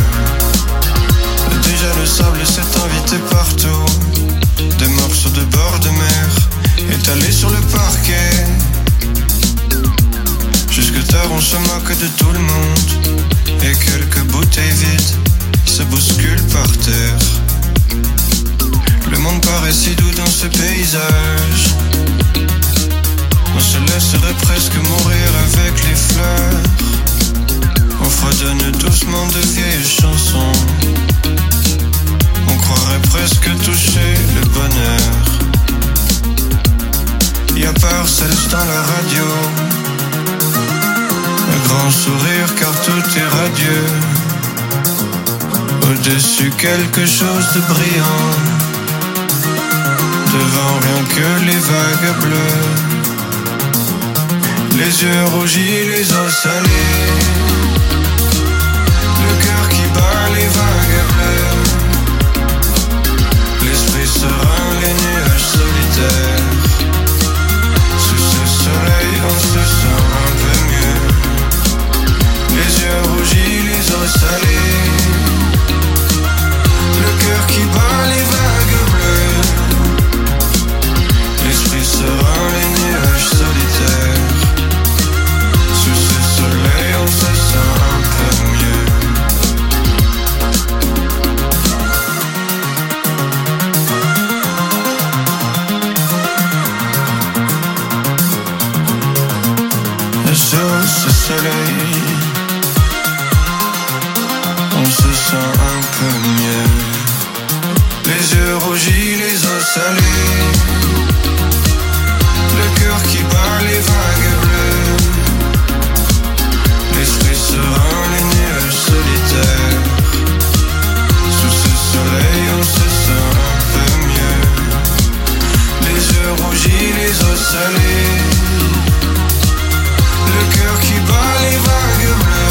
Déjà 1.62 1.90
le 1.98 2.06
sable 2.06 2.44
s'est 2.46 2.72
invité 2.84 3.16
partout. 3.30 3.86
Des 4.78 4.88
morceaux 4.88 5.30
de 5.30 5.44
bord 5.44 5.78
de 5.80 5.90
mer 5.90 6.28
étalés 6.92 7.32
sur 7.32 7.50
le 7.50 7.60
parquet. 7.72 8.46
Jusque 10.70 11.06
tard, 11.06 11.30
on 11.32 11.40
se 11.40 11.56
moque 11.56 11.98
de 11.98 12.06
tout 12.18 12.32
le 12.32 12.38
monde. 12.38 12.90
Et 13.62 13.74
quelques 13.74 14.24
bouteilles 14.30 14.70
vides 14.70 15.16
se 15.66 15.82
bousculent 15.84 16.46
par 16.52 16.68
terre. 16.78 17.18
Le 19.10 19.18
monde 19.18 19.40
paraît 19.44 19.72
si 19.72 19.94
doux 19.96 20.10
dans 20.16 20.26
ce 20.26 20.46
paysage. 20.46 21.74
On 23.54 23.60
se 23.60 23.78
laisserait 23.92 24.34
presque 24.42 24.76
mourir 24.76 25.28
avec 25.46 25.74
les 25.84 25.96
fleurs. 25.96 26.60
On 28.00 28.08
fredonne 28.08 28.70
doucement 28.78 29.26
de 29.26 29.40
vieilles 29.54 29.84
chansons. 29.84 30.52
On 32.48 32.56
croirait 32.56 33.02
presque 33.10 33.50
toucher 33.64 34.14
le 34.36 34.42
bonheur. 34.48 35.30
Y 37.56 37.66
a 37.66 37.72
Parcells 37.72 38.48
dans 38.50 38.64
la 38.64 38.82
radio. 38.92 39.24
Un 41.52 41.68
grand 41.68 41.90
sourire 41.90 42.54
car 42.58 42.72
tout 42.82 43.18
est 43.18 43.28
radieux. 43.40 43.88
Au-dessus 45.90 46.50
quelque 46.58 47.04
chose 47.06 47.46
de 47.54 47.60
brillant. 47.60 48.69
Devant 50.40 50.76
rien 50.84 51.00
que 51.14 51.28
les 51.44 51.60
vagues 51.70 52.12
bleues. 52.22 52.66
Les 54.78 54.92
yeux 55.02 55.24
rougis, 55.34 55.84
les 55.92 56.06
os 56.12 56.32
salés. 56.42 57.10
Le 59.22 59.32
cœur 59.44 59.64
qui 59.68 59.84
bat 59.96 60.24
les 60.36 60.48
vagues 60.58 61.04
bleues. 61.12 61.64
L'esprit 63.64 64.08
serein, 64.20 64.68
les 64.82 64.94
nuages 65.02 65.48
solitaires. 65.58 66.48
Sous 68.04 68.22
ce 68.32 68.42
soleil, 68.64 69.12
on 69.32 69.38
se 69.52 69.62
sent 69.78 70.02
un 70.26 70.32
peu 70.40 70.56
mieux. 70.72 71.00
Les 72.56 72.70
yeux 72.82 73.02
rougis, 73.10 73.58
les 73.68 73.84
os 73.98 74.10
salés. 74.20 74.88
Le 77.02 77.10
cœur 77.22 77.42
qui 77.46 77.62
bat 77.74 78.02
les 78.08 78.24
vagues 78.34 78.78
bleues. 78.86 78.89
On 104.76 104.84
se 104.84 105.12
sent 105.12 105.36
un 105.36 105.80
peu 105.98 106.12
mieux. 106.28 106.68
Les 108.06 108.22
yeux 108.34 108.56
rougis, 108.56 109.16
les 109.16 109.36
os 109.46 109.64
salés. 109.74 110.40
Le 112.58 112.66
cœur 112.80 113.02
qui 113.04 113.18
bat 113.18 113.56
les 113.68 113.80
vagues 113.90 114.32
bleues. 114.42 114.96
L'esprit 116.98 117.36
serein, 117.36 118.02
les 118.14 118.24
nuages 118.34 118.78
solitaires. 118.88 119.82
Sous 121.38 121.54
ce 121.62 121.72
soleil, 121.92 122.42
on 122.58 122.62
se 122.62 122.88
sent 123.04 123.28
un 123.50 123.60
peu 123.72 123.88
mieux. 124.08 124.42
Les 125.86 126.00
yeux 126.12 126.32
rougis, 126.42 126.88
les 126.98 127.14
os 127.30 127.40
salés. 127.52 128.89
Le 130.32 130.44
cœur 130.54 130.80
qui 130.80 130.94
bat 131.00 131.32
les 131.42 131.56
vagues. 131.56 132.49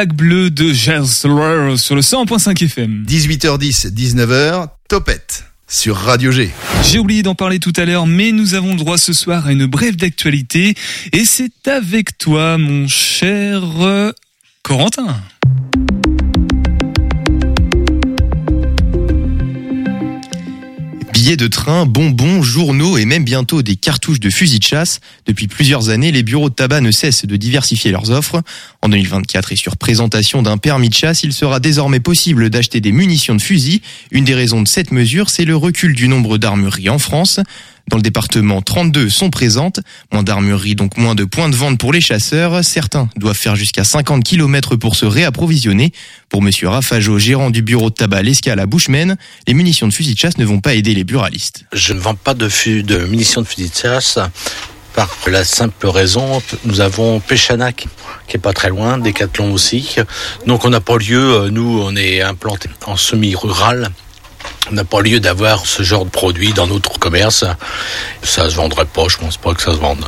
Les 0.00 0.06
vagues 0.06 0.16
bleues 0.16 0.50
de 0.50 0.72
Giles 0.72 1.06
sur 1.06 1.28
le 1.28 2.00
100.5 2.00 2.64
FM. 2.64 3.04
18h10, 3.06 3.92
19h, 3.92 4.68
Topette 4.88 5.44
sur 5.68 5.94
Radio 5.94 6.30
G. 6.30 6.48
J'ai 6.84 6.98
oublié 6.98 7.22
d'en 7.22 7.34
parler 7.34 7.58
tout 7.58 7.74
à 7.76 7.84
l'heure, 7.84 8.06
mais 8.06 8.32
nous 8.32 8.54
avons 8.54 8.70
le 8.70 8.78
droit 8.78 8.96
ce 8.96 9.12
soir 9.12 9.46
à 9.46 9.52
une 9.52 9.66
brève 9.66 9.96
d'actualité. 9.96 10.74
Et 11.12 11.26
c'est 11.26 11.68
avec 11.68 12.16
toi, 12.16 12.56
mon 12.56 12.88
cher 12.88 13.62
euh, 13.82 14.10
Corentin. 14.62 15.20
Billets 21.20 21.36
de 21.36 21.48
train, 21.48 21.84
bonbons, 21.84 22.40
journaux 22.42 22.96
et 22.96 23.04
même 23.04 23.24
bientôt 23.24 23.60
des 23.60 23.76
cartouches 23.76 24.20
de 24.20 24.30
fusils 24.30 24.58
de 24.58 24.64
chasse. 24.64 25.00
Depuis 25.26 25.48
plusieurs 25.48 25.90
années, 25.90 26.12
les 26.12 26.22
bureaux 26.22 26.48
de 26.48 26.54
tabac 26.54 26.80
ne 26.80 26.90
cessent 26.90 27.26
de 27.26 27.36
diversifier 27.36 27.90
leurs 27.90 28.10
offres. 28.10 28.40
En 28.80 28.88
2024 28.88 29.52
et 29.52 29.56
sur 29.56 29.76
présentation 29.76 30.40
d'un 30.40 30.56
permis 30.56 30.88
de 30.88 30.94
chasse, 30.94 31.22
il 31.22 31.34
sera 31.34 31.60
désormais 31.60 32.00
possible 32.00 32.48
d'acheter 32.48 32.80
des 32.80 32.90
munitions 32.90 33.34
de 33.34 33.42
fusil. 33.42 33.82
Une 34.10 34.24
des 34.24 34.34
raisons 34.34 34.62
de 34.62 34.66
cette 34.66 34.92
mesure, 34.92 35.28
c'est 35.28 35.44
le 35.44 35.54
recul 35.54 35.94
du 35.94 36.08
nombre 36.08 36.38
d'armureries 36.38 36.88
en 36.88 36.98
France. 36.98 37.38
Dans 37.88 37.96
le 37.96 38.02
département, 38.02 38.62
32 38.62 39.08
sont 39.08 39.30
présentes. 39.30 39.80
Moins 40.12 40.22
d'armureries, 40.22 40.74
donc 40.74 40.96
moins 40.96 41.14
de 41.14 41.24
points 41.24 41.48
de 41.48 41.56
vente 41.56 41.78
pour 41.78 41.92
les 41.92 42.00
chasseurs. 42.00 42.64
Certains 42.64 43.08
doivent 43.16 43.36
faire 43.36 43.56
jusqu'à 43.56 43.84
50 43.84 44.24
km 44.24 44.76
pour 44.76 44.96
se 44.96 45.06
réapprovisionner. 45.06 45.92
Pour 46.28 46.42
monsieur 46.42 46.68
Rafajo, 46.68 47.18
gérant 47.18 47.50
du 47.50 47.62
bureau 47.62 47.90
de 47.90 47.94
tabac 47.94 48.22
L'Escale 48.22 48.60
à 48.60 48.66
Bushman, 48.66 49.16
les 49.48 49.54
munitions 49.54 49.88
de 49.88 49.92
fusil 49.92 50.14
de 50.14 50.18
chasse 50.18 50.38
ne 50.38 50.44
vont 50.44 50.60
pas 50.60 50.74
aider 50.74 50.94
les 50.94 51.04
buralistes. 51.04 51.64
Je 51.72 51.92
ne 51.92 51.98
vends 51.98 52.14
pas 52.14 52.34
de 52.34 52.48
munitions 53.06 53.42
de 53.42 53.46
fusil 53.46 53.70
de 53.70 53.74
chasse 53.74 54.18
par 54.94 55.08
la 55.26 55.44
simple 55.44 55.86
raison, 55.86 56.42
nous 56.64 56.80
avons 56.80 57.20
Péchanac 57.20 57.86
qui 58.26 58.36
est 58.36 58.40
pas 58.40 58.52
très 58.52 58.68
loin, 58.68 58.98
Décathlon 58.98 59.52
aussi. 59.52 59.96
Donc 60.46 60.64
on 60.64 60.70
n'a 60.70 60.80
pas 60.80 60.96
lieu, 60.96 61.34
euh, 61.34 61.50
nous 61.50 61.80
on 61.82 61.94
est 61.96 62.22
implanté 62.22 62.68
en 62.86 62.96
semi-rural, 62.96 63.90
on 64.70 64.74
n'a 64.74 64.84
pas 64.84 65.00
lieu 65.00 65.20
d'avoir 65.20 65.66
ce 65.66 65.82
genre 65.82 66.04
de 66.04 66.10
produit 66.10 66.52
dans 66.52 66.66
notre 66.66 66.98
commerce. 66.98 67.44
Ça 68.22 68.50
se 68.50 68.54
vendrait 68.54 68.86
pas, 68.86 69.08
je 69.08 69.16
pense 69.16 69.36
pas 69.36 69.54
que 69.54 69.62
ça 69.62 69.72
se 69.72 69.78
vende. 69.78 70.04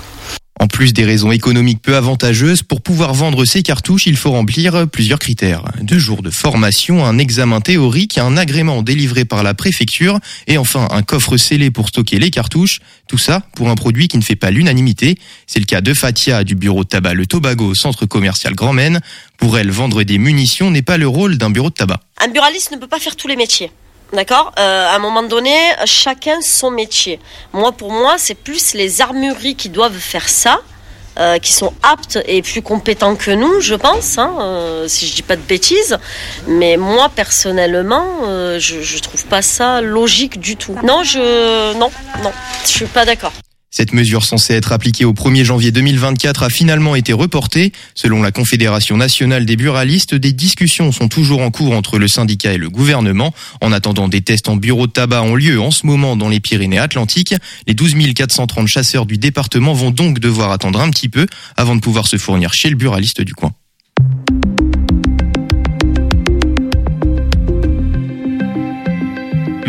En 0.63 0.69
plus 0.69 0.93
des 0.93 1.05
raisons 1.05 1.33
économiques 1.33 1.83
peu 1.83 1.97
avantageuses, 1.97 2.63
pour 2.63 2.83
pouvoir 2.83 3.15
vendre 3.15 3.45
ces 3.45 3.65
cartouches, 3.65 4.07
il 4.07 4.17
faut 4.17 4.31
remplir 4.31 4.87
plusieurs 4.87 5.19
critères. 5.19 5.65
Deux 5.81 5.99
jours 5.99 6.23
de 6.23 6.31
formation, 6.31 7.05
un 7.05 7.19
examen 7.19 7.61
théorique, 7.61 8.17
un 8.17 8.37
agrément 8.37 8.83
délivré 8.83 9.25
par 9.25 9.43
la 9.43 9.55
préfecture 9.55 10.21
et 10.47 10.59
enfin 10.59 10.87
un 10.93 11.03
coffre 11.03 11.37
scellé 11.37 11.73
pour 11.73 11.89
stocker 11.89 12.21
les 12.21 12.31
cartouches. 12.31 12.79
Tout 13.09 13.19
ça 13.19 13.43
pour 13.57 13.71
un 13.71 13.75
produit 13.75 14.07
qui 14.07 14.19
ne 14.19 14.23
fait 14.23 14.37
pas 14.37 14.53
l'unanimité. 14.53 15.19
C'est 15.49 15.59
le 15.59 15.67
cas 15.67 15.81
de 15.81 15.95
Fatia 15.95 16.45
du 16.45 16.55
bureau 16.55 16.85
de 16.85 16.89
tabac 16.89 17.15
Le 17.15 17.27
Tobago 17.27 17.67
au 17.67 17.75
centre 17.75 18.07
commercial 18.07 18.55
Grand 18.55 18.73
Maine. 18.73 19.01
Pour 19.39 19.59
elle, 19.59 19.73
vendre 19.73 20.05
des 20.05 20.19
munitions 20.19 20.71
n'est 20.71 20.83
pas 20.83 20.97
le 20.97 21.09
rôle 21.09 21.39
d'un 21.39 21.51
bureau 21.51 21.71
de 21.71 21.75
tabac. 21.75 21.99
Un 22.25 22.29
buraliste 22.29 22.71
ne 22.71 22.77
peut 22.77 22.87
pas 22.87 23.01
faire 23.01 23.17
tous 23.17 23.27
les 23.27 23.35
métiers. 23.35 23.73
D'accord? 24.13 24.53
Euh, 24.59 24.89
À 24.91 24.97
un 24.97 24.99
moment 24.99 25.23
donné, 25.23 25.55
chacun 25.87 26.41
son 26.43 26.71
métier. 26.71 27.19
Moi, 27.53 27.73
pour 27.73 27.91
moi, 27.91 28.17
c'est 28.19 28.35
plus 28.35 28.75
les 28.75 29.01
armureries 29.01 29.57
qui 29.57 29.69
doivent 29.69 29.99
faire 29.99 30.29
ça. 30.29 30.61
euh, 31.19 31.39
qui 31.39 31.53
sont 31.53 31.75
aptes 31.83 32.19
et 32.27 32.41
plus 32.41 32.63
compétents 32.63 33.17
que 33.17 33.31
nous, 33.31 33.61
je 33.61 33.75
pense, 33.75 34.17
hein, 34.17 34.33
euh, 34.41 34.89
si 34.89 35.07
je 35.07 35.15
dis 35.15 35.21
pas 35.21 35.37
de 35.37 35.43
bêtises. 35.43 35.99
Mais 36.47 36.79
moi, 36.79 37.11
personnellement, 37.15 38.07
euh, 38.25 38.59
je, 38.59 38.81
je 38.81 38.99
trouve 38.99 39.27
pas 39.27 39.43
ça 39.43 39.83
logique 39.83 40.41
du 40.41 40.57
tout. 40.57 40.75
Non, 40.83 41.03
je, 41.03 41.75
non, 41.75 41.91
non, 42.23 42.33
je 42.65 42.69
suis 42.69 42.87
pas 42.87 43.05
d'accord. 43.05 43.33
Cette 43.75 43.95
mesure 43.95 44.23
censée 44.23 44.53
être 44.53 44.73
appliquée 44.73 45.07
au 45.07 45.15
1er 45.15 45.45
janvier 45.45 45.71
2024 45.71 46.43
a 46.43 46.51
finalement 46.51 46.95
été 46.95 47.15
reportée. 47.15 47.73
Selon 47.95 48.21
la 48.21 48.31
Confédération 48.31 48.99
nationale 48.99 49.47
des 49.47 49.57
buralistes, 49.57 50.15
des 50.15 50.35
discussions 50.35 50.93
sont 50.93 51.09
toujours 51.09 51.41
en 51.41 51.51
cours 51.51 51.73
entre 51.73 51.99
le 51.99 52.07
syndicat 52.07 52.53
et 52.53 52.59
le 52.59 52.69
gouvernement. 52.69 53.33
En 53.63 53.73
attendant, 53.73 54.09
des 54.09 54.21
tests 54.21 54.51
en 54.51 54.57
bureau 54.57 54.87
de 54.87 54.93
tabac 54.93 55.23
ont 55.23 55.37
lieu 55.37 55.59
en 55.59 55.71
ce 55.71 55.87
moment 55.87 56.17
dans 56.17 56.29
les 56.29 56.39
Pyrénées-Atlantiques. 56.39 57.35
Les 57.67 57.73
12 57.73 57.95
430 58.15 58.69
chasseurs 58.69 59.07
du 59.07 59.17
département 59.17 59.73
vont 59.73 59.91
donc 59.91 60.19
devoir 60.19 60.51
attendre 60.51 60.79
un 60.79 60.91
petit 60.91 61.09
peu 61.09 61.27
avant 61.57 61.75
de 61.75 61.81
pouvoir 61.81 62.07
se 62.07 62.19
fournir 62.19 62.53
chez 62.53 62.69
le 62.69 62.77
buraliste 62.77 63.23
du 63.23 63.33
coin. 63.33 63.53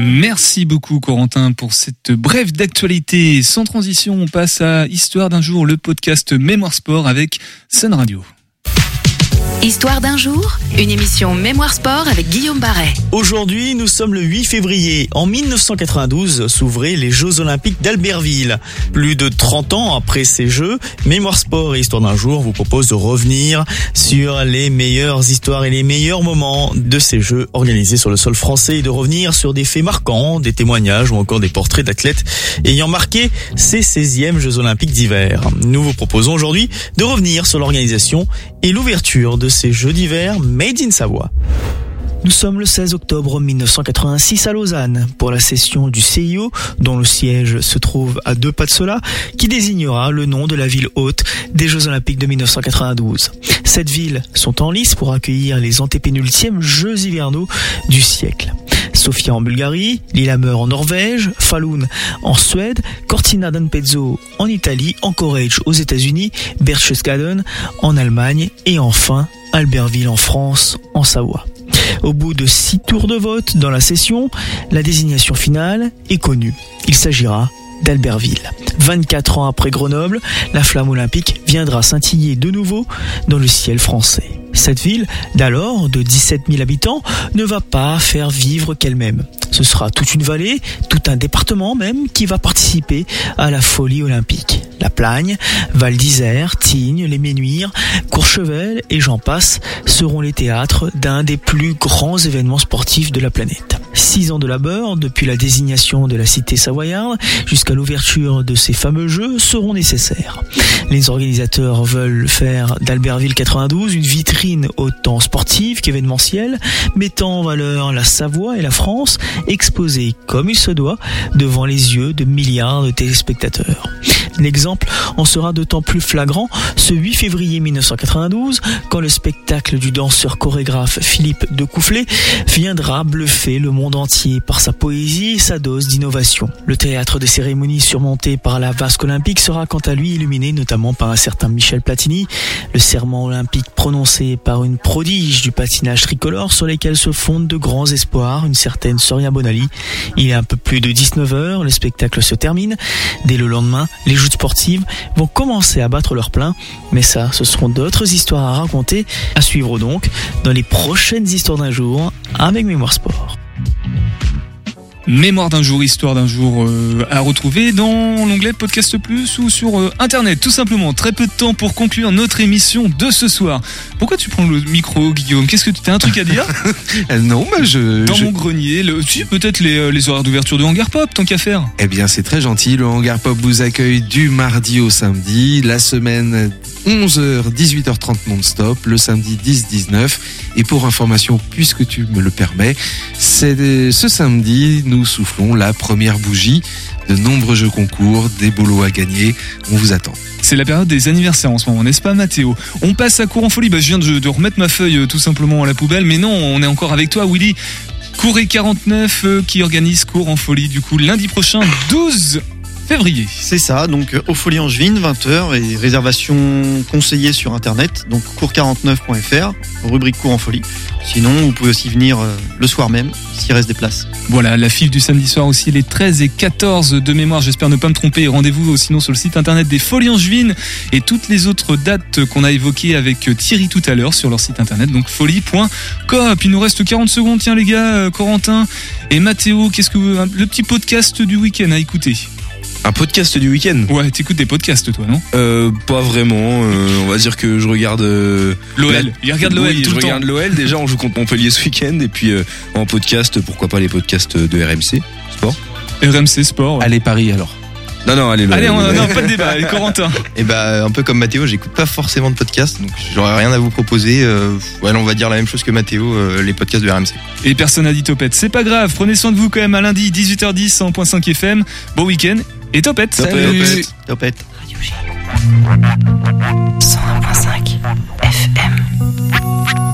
Merci 0.06 0.66
beaucoup 0.66 1.00
Corentin 1.00 1.54
pour 1.54 1.72
cette 1.72 2.12
brève 2.12 2.52
d'actualité. 2.52 3.42
Sans 3.42 3.64
transition, 3.64 4.16
on 4.16 4.28
passe 4.28 4.60
à 4.60 4.86
Histoire 4.88 5.30
d'un 5.30 5.42
jour, 5.42 5.66
le 5.66 5.78
podcast 5.78 6.34
Mémoire 6.34 6.74
Sport 6.74 7.08
avec 7.08 7.40
Sun 7.70 7.94
Radio. 7.94 8.24
Histoire 9.64 10.02
d'un 10.02 10.18
jour, 10.18 10.58
une 10.78 10.90
émission 10.90 11.34
Mémoire 11.36 11.74
Sport 11.74 12.10
avec 12.10 12.28
Guillaume 12.28 12.60
Barret. 12.60 12.94
Aujourd'hui, 13.14 13.76
nous 13.76 13.88
sommes 13.88 14.14
le 14.14 14.20
8 14.20 14.44
février. 14.44 15.08
En 15.14 15.26
1992 15.26 16.48
s'ouvraient 16.48 16.98
les 16.98 17.12
Jeux 17.12 17.40
Olympiques 17.40 17.82
d'Albertville. 17.82 18.60
Plus 18.92 19.16
de 19.16 19.30
30 19.30 19.72
ans 19.72 19.96
après 19.96 20.26
ces 20.26 20.50
Jeux, 20.50 20.80
Mémoire 21.06 21.38
Sport 21.38 21.78
et 21.78 21.80
Histoire 21.80 22.02
d'un 22.02 22.18
jour 22.18 22.42
vous 22.42 22.52
propose 22.52 22.90
de 22.90 22.94
revenir 22.94 23.64
sur 23.94 24.44
les 24.44 24.70
meilleures 24.70 25.22
histoires 25.30 25.64
et 25.64 25.70
les 25.70 25.84
meilleurs 25.84 26.24
moments 26.24 26.74
de 26.76 27.00
ces 27.00 27.22
Jeux 27.22 27.48
organisés 27.54 27.96
sur 27.96 28.10
le 28.10 28.18
sol 28.18 28.36
français 28.36 28.80
et 28.80 28.82
de 28.82 28.90
revenir 28.90 29.34
sur 29.34 29.54
des 29.54 29.64
faits 29.64 29.84
marquants, 29.84 30.42
des 30.42 30.52
témoignages 30.52 31.12
ou 31.12 31.16
encore 31.16 31.40
des 31.40 31.48
portraits 31.48 31.86
d'athlètes 31.86 32.26
ayant 32.66 32.90
marqué 32.90 33.32
ces 33.56 33.80
16e 33.80 34.40
Jeux 34.40 34.58
Olympiques 34.58 34.92
d'hiver. 34.92 35.42
Nous 35.64 35.82
vous 35.82 35.94
proposons 35.94 36.34
aujourd'hui 36.34 36.70
de 36.98 37.06
revenir 37.06 37.46
sur 37.46 37.60
l'organisation 37.60 38.28
et 38.62 38.74
l'ouverture 38.74 39.38
de 39.38 39.53
ces 39.54 39.72
Jeux 39.72 39.94
d'hiver 39.94 40.40
Made 40.40 40.82
in 40.82 40.92
Savoie. 40.92 41.30
Nous 42.26 42.32
sommes 42.32 42.60
le 42.60 42.66
16 42.66 42.94
octobre 42.94 43.40
1986 43.40 44.48
à 44.48 44.54
Lausanne 44.54 45.08
pour 45.18 45.30
la 45.30 45.40
session 45.40 45.90
du 45.90 46.02
CIO 46.02 46.52
dont 46.80 46.98
le 46.98 47.04
siège 47.04 47.60
se 47.60 47.78
trouve 47.78 48.20
à 48.26 48.34
deux 48.34 48.52
pas 48.52 48.66
de 48.66 48.72
cela 48.72 49.00
qui 49.38 49.48
désignera 49.48 50.10
le 50.10 50.26
nom 50.26 50.48
de 50.48 50.56
la 50.56 50.68
ville 50.68 50.88
haute 50.96 51.24
des 51.54 51.68
Jeux 51.68 51.88
Olympiques 51.88 52.18
de 52.18 52.26
1992. 52.26 53.32
Cette 53.64 53.90
ville 53.90 54.24
sont 54.34 54.62
en 54.62 54.72
lice 54.72 54.96
pour 54.96 55.14
accueillir 55.14 55.58
les 55.58 55.82
antépénultièmes 55.82 56.62
Jeux 56.62 57.06
hivernaux 57.06 57.48
du 57.90 58.02
siècle. 58.02 58.54
Sofia 58.94 59.34
en 59.34 59.42
Bulgarie, 59.42 60.02
Lillehammer 60.14 60.52
en 60.52 60.68
Norvège, 60.68 61.32
Falun 61.38 61.88
en 62.22 62.34
Suède, 62.34 62.80
Cortina 63.08 63.52
d'Ampezzo 63.52 64.20
en 64.40 64.48
Italie, 64.48 64.96
Anchorage 65.02 65.60
aux 65.66 65.74
États-Unis, 65.74 66.32
Berchtesgaden 66.62 67.44
en 67.82 67.98
Allemagne 67.98 68.50
et 68.66 68.80
enfin 68.80 69.28
Albertville 69.52 70.10
en 70.10 70.16
France, 70.16 70.78
en 70.94 71.04
Savoie. 71.04 71.46
Au 72.02 72.14
bout 72.14 72.34
de 72.34 72.46
six 72.46 72.80
tours 72.80 73.08
de 73.08 73.16
vote 73.16 73.58
dans 73.58 73.70
la 73.70 73.82
session, 73.82 74.30
la 74.72 74.84
désignation 74.84 75.36
finale 75.36 75.92
est 76.10 76.18
connue. 76.18 76.54
Il 76.88 76.96
s'agira 76.96 77.50
d'Albertville. 77.84 78.52
24 78.80 79.38
ans 79.38 79.48
après 79.48 79.72
Grenoble, 79.72 80.20
la 80.54 80.64
flamme 80.64 80.90
olympique 80.90 81.42
viendra 81.48 81.82
scintiller 81.82 82.36
de 82.36 82.52
nouveau 82.52 82.86
dans 83.28 83.40
le 83.40 83.48
ciel 83.48 83.80
français. 83.80 84.40
Cette 84.54 84.80
ville, 84.80 85.08
d'alors 85.36 85.90
de 85.90 86.02
17 86.02 86.44
000 86.50 86.62
habitants, 86.62 87.02
ne 87.34 87.44
va 87.44 87.60
pas 87.60 87.98
faire 88.00 88.30
vivre 88.30 88.76
qu'elle-même. 88.76 89.26
Ce 89.52 89.64
sera 89.64 89.90
toute 89.90 90.14
une 90.14 90.24
vallée, 90.24 90.62
tout 90.90 91.02
un 91.08 91.16
département 91.16 91.76
même, 91.76 92.08
qui 92.08 92.26
va 92.26 92.38
participer 92.38 93.06
à 93.38 93.52
la 93.52 93.62
folie 93.62 94.04
olympique. 94.04 94.62
La 94.80 94.90
Plagne, 94.90 95.38
Val 95.74 95.98
d'Isère, 95.98 96.58
Tignes, 96.58 97.06
les 97.06 97.18
Ménuires, 97.18 97.72
Courchevel 98.10 98.82
et 98.90 99.00
j'en 99.00 99.18
passe 99.18 99.60
seront 99.86 100.22
les 100.22 100.34
théâtres 100.34 100.92
d'un 100.96 101.24
des 101.24 101.38
plus 101.38 101.74
grands 101.74 102.18
événements 102.18 102.58
sportifs 102.58 103.12
de 103.12 103.20
la 103.20 103.32
planète. 103.32 103.73
Six 103.94 104.32
ans 104.32 104.40
de 104.40 104.48
labeur, 104.48 104.98
depuis 104.98 105.26
la 105.26 105.38
désignation 105.38 106.08
de 106.08 106.16
la 106.16 106.26
cité 106.26 106.58
savoyarde 106.58 107.18
jusqu'à 107.46 107.74
l'ouverture 107.74 108.44
de 108.44 108.56
ces 108.56 108.74
fameux 108.74 109.08
jeux, 109.08 109.40
seront 109.40 109.74
nécessaires. 109.74 110.44
Les 110.90 111.10
organisateurs 111.10 111.84
veulent 111.84 112.28
faire 112.28 112.76
d'Albertville 112.82 113.34
92 113.34 113.96
une 113.96 114.02
vitrine 114.02 114.68
autant 114.78 115.20
sportive 115.20 115.82
qu'événementielle, 115.82 116.60
mettant 116.96 117.40
en 117.40 117.44
valeur 117.44 117.94
la 117.94 118.04
Savoie 118.04 118.58
et 118.58 118.62
la 118.62 118.72
France, 118.72 119.18
exposées 119.48 120.16
comme 120.28 120.50
il 120.50 120.58
se 120.58 120.72
doit 120.72 120.98
devant 121.36 121.66
les 121.66 121.96
yeux 121.96 122.14
de 122.14 122.26
milliards 122.26 122.84
de 122.84 122.92
téléspectateurs. 122.92 123.88
L'exemple 124.40 124.88
en 125.18 125.26
sera 125.26 125.54
d'autant 125.54 125.82
plus 125.82 126.02
flagrant 126.02 126.50
ce 126.76 126.94
8 126.94 127.14
février 127.14 127.60
1992 127.60 128.62
quand 128.90 129.00
le 129.00 129.10
spectacle 129.10 129.78
du 129.78 129.92
danseur 129.92 130.38
chorégraphe 130.38 131.00
Philippe 131.02 131.54
de 131.54 131.66
Coufflet 131.66 132.06
viendra 132.48 133.04
bluffer 133.04 133.60
le 133.60 133.72
monde 133.72 133.83
entier 133.92 134.42
par 134.42 134.60
sa 134.60 134.74
poésie 134.74 135.32
et 135.32 135.40
sa 135.40 135.60
dose 135.60 135.88
d'innovation. 135.88 136.50
Le 136.66 136.78
théâtre 136.78 137.20
des 137.20 137.28
cérémonies 137.28 137.80
surmonté 137.80 138.38
par 138.38 138.60
la 138.60 138.72
vasque 138.72 139.04
olympique 139.04 139.40
sera 139.40 139.66
quant 139.66 139.80
à 139.80 139.94
lui 139.94 140.12
illuminé 140.12 140.52
notamment 140.52 140.94
par 140.94 141.10
un 141.10 141.16
certain 141.16 141.50
Michel 141.50 141.82
Platini, 141.82 142.28
le 142.74 142.80
serment 142.80 143.26
olympique 143.26 143.70
prononcé 143.76 144.38
par 144.38 144.64
une 144.64 144.78
prodige 144.78 145.42
du 145.42 145.52
patinage 145.52 146.02
tricolore 146.02 146.52
sur 146.52 146.66
lesquels 146.66 146.98
se 146.98 147.12
fondent 147.12 147.48
de 147.48 147.58
grands 147.58 147.86
espoirs, 147.86 148.46
une 148.46 148.56
certaine 148.56 149.00
Soria 149.00 149.32
Bonali. 149.32 149.68
Il 150.18 150.28
est 150.28 150.34
un 150.34 150.44
peu 150.44 150.58
plus 150.58 150.82
de 150.82 150.90
19h, 150.90 151.64
le 151.64 151.70
spectacle 151.70 152.22
se 152.22 152.36
termine. 152.36 152.76
Dès 153.26 153.38
le 153.38 153.48
lendemain, 153.48 153.88
les 154.06 154.16
joutes 154.16 154.34
sportives 154.34 154.84
vont 155.16 155.28
commencer 155.28 155.82
à 155.82 155.90
battre 155.90 156.16
leur 156.16 156.32
plein, 156.32 156.56
mais 156.92 157.02
ça, 157.02 157.32
ce 157.32 157.44
seront 157.44 157.70
d'autres 157.70 158.14
histoires 158.14 158.44
à 158.44 158.62
raconter, 158.62 159.06
à 159.36 159.42
suivre 159.42 159.80
donc 159.80 160.10
dans 160.44 160.52
les 160.52 160.64
prochaines 160.64 161.28
histoires 161.28 161.58
d'un 161.58 161.72
jour 161.72 162.12
avec 162.40 162.66
Mémoire 162.66 162.94
Sport. 162.94 163.38
Mémoire 165.06 165.50
d'un 165.50 165.62
jour, 165.62 165.84
histoire 165.84 166.16
d'un 166.16 166.28
jour 166.28 166.64
euh, 166.64 167.06
à 167.12 167.20
retrouver 167.20 167.74
dans 167.74 168.26
l'onglet 168.26 168.54
Podcast 168.54 168.98
Plus 168.98 169.38
ou 169.38 169.50
sur 169.50 169.78
euh, 169.78 169.92
Internet, 170.00 170.40
tout 170.40 170.50
simplement. 170.50 170.94
Très 170.94 171.12
peu 171.12 171.28
de 171.28 171.32
temps 171.32 171.54
pour 171.54 171.74
conclure 171.74 172.14
notre 172.14 172.40
émission 172.40 172.88
de 172.88 173.12
ce 173.12 173.28
soir. 173.28 173.60
Pourquoi 174.00 174.16
tu 174.16 174.30
prends 174.30 174.48
le 174.48 174.62
micro, 174.62 175.12
Guillaume? 175.12 175.46
Qu'est-ce 175.46 175.66
que 175.66 175.72
tu 175.72 175.90
as 175.90 175.94
un 175.94 175.98
truc 175.98 176.18
à 176.18 176.24
dire? 176.24 176.46
Non, 177.22 177.46
bah 177.52 177.64
je. 177.66 178.06
Dans 178.06 178.14
je- 178.14 178.24
mon 178.24 178.32
grenier, 178.32 178.82
le, 178.82 179.02
si, 179.02 179.26
peut-être 179.26 179.60
les, 179.60 179.76
euh, 179.76 179.90
les 179.90 180.08
horaires 180.08 180.24
d'ouverture 180.24 180.58
de 180.58 180.64
Hangar 180.64 180.90
Pop, 180.90 181.14
tant 181.14 181.26
qu'à 181.26 181.38
faire. 181.38 181.68
Eh 181.80 181.88
bien, 181.88 182.08
c'est 182.08 182.24
très 182.24 182.40
gentil. 182.40 182.78
Le 182.78 182.86
Hangar 182.88 183.20
Pop 183.20 183.38
vous 183.42 183.62
accueille 183.62 184.02
du 184.02 184.30
mardi 184.30 184.80
au 184.80 184.90
samedi. 184.90 185.62
La 185.64 185.80
semaine 185.80 186.50
11h, 186.88 187.52
18h30 187.54 188.16
non-stop. 188.28 188.78
Le 188.86 188.96
samedi 188.96 189.38
10-19. 189.46 190.18
Et 190.56 190.64
pour 190.64 190.86
information, 190.86 191.40
puisque 191.50 191.88
tu 191.88 192.06
me 192.06 192.22
le 192.22 192.32
permets, 192.32 192.76
c'est 193.18 193.92
ce 193.92 194.08
samedi, 194.08 194.84
nous 194.86 195.06
soufflons 195.06 195.56
la 195.56 195.74
première 195.74 196.20
bougie. 196.20 196.62
De 197.10 197.16
nombreux 197.16 197.56
jeux 197.56 197.70
concours, 197.70 198.30
des 198.40 198.50
bolos 198.50 198.84
à 198.84 198.90
gagner. 198.90 199.36
On 199.72 199.76
vous 199.76 199.92
attend. 199.92 200.14
C'est 200.42 200.56
la 200.56 200.66
période 200.66 200.88
des 200.88 201.08
anniversaires 201.08 201.52
en 201.52 201.58
ce 201.58 201.70
moment, 201.70 201.84
n'est-ce 201.84 202.02
pas 202.02 202.14
Mathéo? 202.14 202.56
On 202.82 202.94
passe 202.94 203.20
à 203.20 203.26
en 203.34 203.50
folie. 203.50 203.70
Bah, 203.70 203.80
je 203.80 203.88
viens 203.88 204.00
de, 204.00 204.28
remettre 204.30 204.60
ma 204.60 204.68
feuille 204.68 204.98
euh, 204.98 205.08
tout 205.08 205.20
simplement 205.20 205.64
à 205.64 205.68
la 205.68 205.74
poubelle, 205.74 206.06
mais 206.06 206.18
non, 206.18 206.32
on 206.32 206.62
est 206.62 206.68
encore 206.68 206.94
avec 206.94 207.10
toi, 207.10 207.26
Willy. 207.26 207.56
Cours 208.18 208.40
et 208.40 208.46
49 208.46 209.22
euh, 209.26 209.42
qui 209.46 209.64
organise 209.64 210.06
cours 210.06 210.30
en 210.30 210.36
folie 210.36 210.70
du 210.70 210.82
coup 210.82 210.98
lundi 210.98 211.28
prochain 211.28 211.62
12 211.90 212.42
février. 212.88 213.28
C'est 213.30 213.58
ça, 213.58 213.88
donc 213.88 214.14
euh, 214.14 214.22
aux 214.28 214.34
Folies 214.34 214.60
Angevines, 214.60 215.00
20h 215.00 215.56
et 215.56 215.76
réservation 215.78 216.84
conseillée 216.92 217.34
sur 217.34 217.54
internet, 217.54 218.06
donc 218.10 218.22
cours49.fr, 218.40 219.54
rubrique 219.86 220.18
cours 220.18 220.32
en 220.32 220.38
folie. 220.38 220.62
Sinon, 221.04 221.32
vous 221.42 221.52
pouvez 221.52 221.72
aussi 221.72 221.90
venir 221.90 222.20
euh, 222.20 222.36
le 222.60 222.68
soir 222.68 222.90
même, 222.90 223.12
s'il 223.38 223.54
reste 223.54 223.68
des 223.68 223.74
places. 223.74 224.08
Voilà, 224.30 224.56
la 224.58 224.70
file 224.70 224.90
du 224.90 225.00
samedi 225.00 225.28
soir 225.28 225.48
aussi, 225.48 225.72
les 225.72 225.84
13 225.84 226.22
et 226.22 226.30
14 226.30 226.92
de 226.92 227.14
mémoire, 227.14 227.42
j'espère 227.42 227.70
ne 227.70 227.76
pas 227.76 227.90
me 227.90 227.94
tromper. 227.94 228.28
Rendez-vous 228.28 228.78
sinon 228.78 229.00
sur 229.00 229.12
le 229.12 229.18
site 229.18 229.38
internet 229.38 229.68
des 229.68 229.80
Folies 229.80 230.10
Angevines 230.10 230.56
et 230.92 231.02
toutes 231.02 231.30
les 231.30 231.48
autres 231.48 231.76
dates 231.76 232.26
qu'on 232.26 232.44
a 232.44 232.52
évoquées 232.52 232.96
avec 232.96 233.20
Thierry 233.38 233.68
tout 233.70 233.82
à 233.88 233.96
l'heure 233.96 234.14
sur 234.14 234.30
leur 234.30 234.40
site 234.40 234.60
internet, 234.60 234.92
donc 234.92 235.10
folie.coop. 235.10 236.44
Il 236.44 236.52
nous 236.52 236.60
reste 236.60 236.84
40 236.84 237.10
secondes, 237.10 237.40
tiens 237.40 237.56
les 237.56 237.66
gars, 237.66 237.94
euh, 237.96 238.10
Corentin 238.12 238.66
et 239.10 239.20
Mathéo, 239.20 239.70
qu'est-ce 239.70 239.90
que 239.90 239.98
vous- 239.98 240.16
le 240.38 240.46
petit 240.48 240.64
podcast 240.64 241.22
du 241.22 241.36
week-end 241.36 241.72
à 241.72 241.78
écouter? 241.78 242.16
Un 242.86 242.92
podcast 242.92 243.38
du 243.38 243.50
week-end 243.50 243.86
Ouais, 243.90 244.12
t'écoutes 244.12 244.36
des 244.36 244.46
podcasts 244.46 244.92
toi, 244.92 245.06
non? 245.08 245.22
Euh, 245.36 245.72
pas 245.88 246.02
vraiment. 246.02 246.64
euh, 246.64 247.00
on 247.06 247.10
va 247.10 247.18
dire 247.18 247.38
que 247.38 247.58
je 247.58 247.68
regarde 247.68 248.02
euh, 248.02 248.56
L'OL. 248.76 248.92
la- 248.94 249.02
Il 249.24 249.32
regarde 249.32 249.54
l'OL 249.54 249.68
Oui, 249.68 249.82
tout 249.84 249.92
je 249.92 249.96
le 249.96 250.02
temps. 250.02 250.08
regarde 250.08 250.24
l'OL. 250.26 250.54
Déjà, 250.54 250.78
on 250.78 250.86
joue 250.86 250.98
contre 250.98 251.18
Montpellier 251.18 251.50
ce 251.50 251.64
week-end 251.64 251.98
et 252.02 252.10
puis 252.10 252.32
euh, 252.32 252.44
en 252.76 252.86
podcast, 252.86 253.40
pourquoi 253.40 253.70
pas 253.70 253.80
les 253.80 253.88
podcasts 253.88 254.38
de 254.38 254.62
RMC 254.64 255.02
Sport. 255.32 255.56
RMC 256.04 256.44
Sport. 256.44 256.82
Allez 256.84 257.00
Paris 257.00 257.32
alors. 257.32 257.56
Non, 258.06 258.18
non, 258.18 258.30
allez. 258.32 258.52
Allez, 258.52 258.68
l'OL, 258.68 258.76
on 258.76 258.82
l'OL. 258.82 258.96
n'a 258.96 259.08
pas 259.08 259.22
de 259.22 259.28
débat. 259.28 259.48
Allez, 259.48 259.64
Corentin. 259.64 260.12
Et 260.36 260.44
bah 260.44 260.84
un 260.84 260.92
peu 260.92 261.04
comme 261.04 261.20
Mathéo, 261.20 261.48
j'écoute 261.48 261.72
pas 261.72 261.86
forcément 261.86 262.32
de 262.32 262.36
podcasts, 262.36 262.82
donc 262.82 262.92
j'aurais 263.16 263.38
rien 263.38 263.54
à 263.54 263.60
vous 263.60 263.70
proposer. 263.70 264.24
Euh, 264.26 264.52
ouais, 264.82 264.92
on 264.94 265.06
va 265.06 265.14
dire 265.14 265.30
la 265.30 265.38
même 265.38 265.48
chose 265.48 265.64
que 265.64 265.72
Mathéo, 265.72 266.14
euh, 266.14 266.44
les 266.44 266.52
podcasts 266.52 266.84
de 266.84 266.92
RMC. 266.92 267.14
Et 267.46 267.56
personne 267.56 267.86
n'a 267.86 267.94
dit 267.94 268.04
topette. 268.04 268.34
C'est 268.34 268.50
pas 268.50 268.64
grave, 268.66 268.92
prenez 268.94 269.16
soin 269.16 269.32
de 269.32 269.38
vous 269.38 269.50
quand 269.50 269.62
même 269.62 269.74
à 269.76 269.80
lundi 269.80 270.12
18h10 270.12 270.84
en 270.84 270.92
point 270.92 271.06
5 271.06 271.26
FM. 271.30 271.64
Bon 271.96 272.04
week-end 272.04 272.36
et 272.74 272.82
topette. 272.82 273.16
Topette. 273.16 273.94
Topette. 274.08 274.46
101.5 276.80 277.78
FM. 278.22 279.93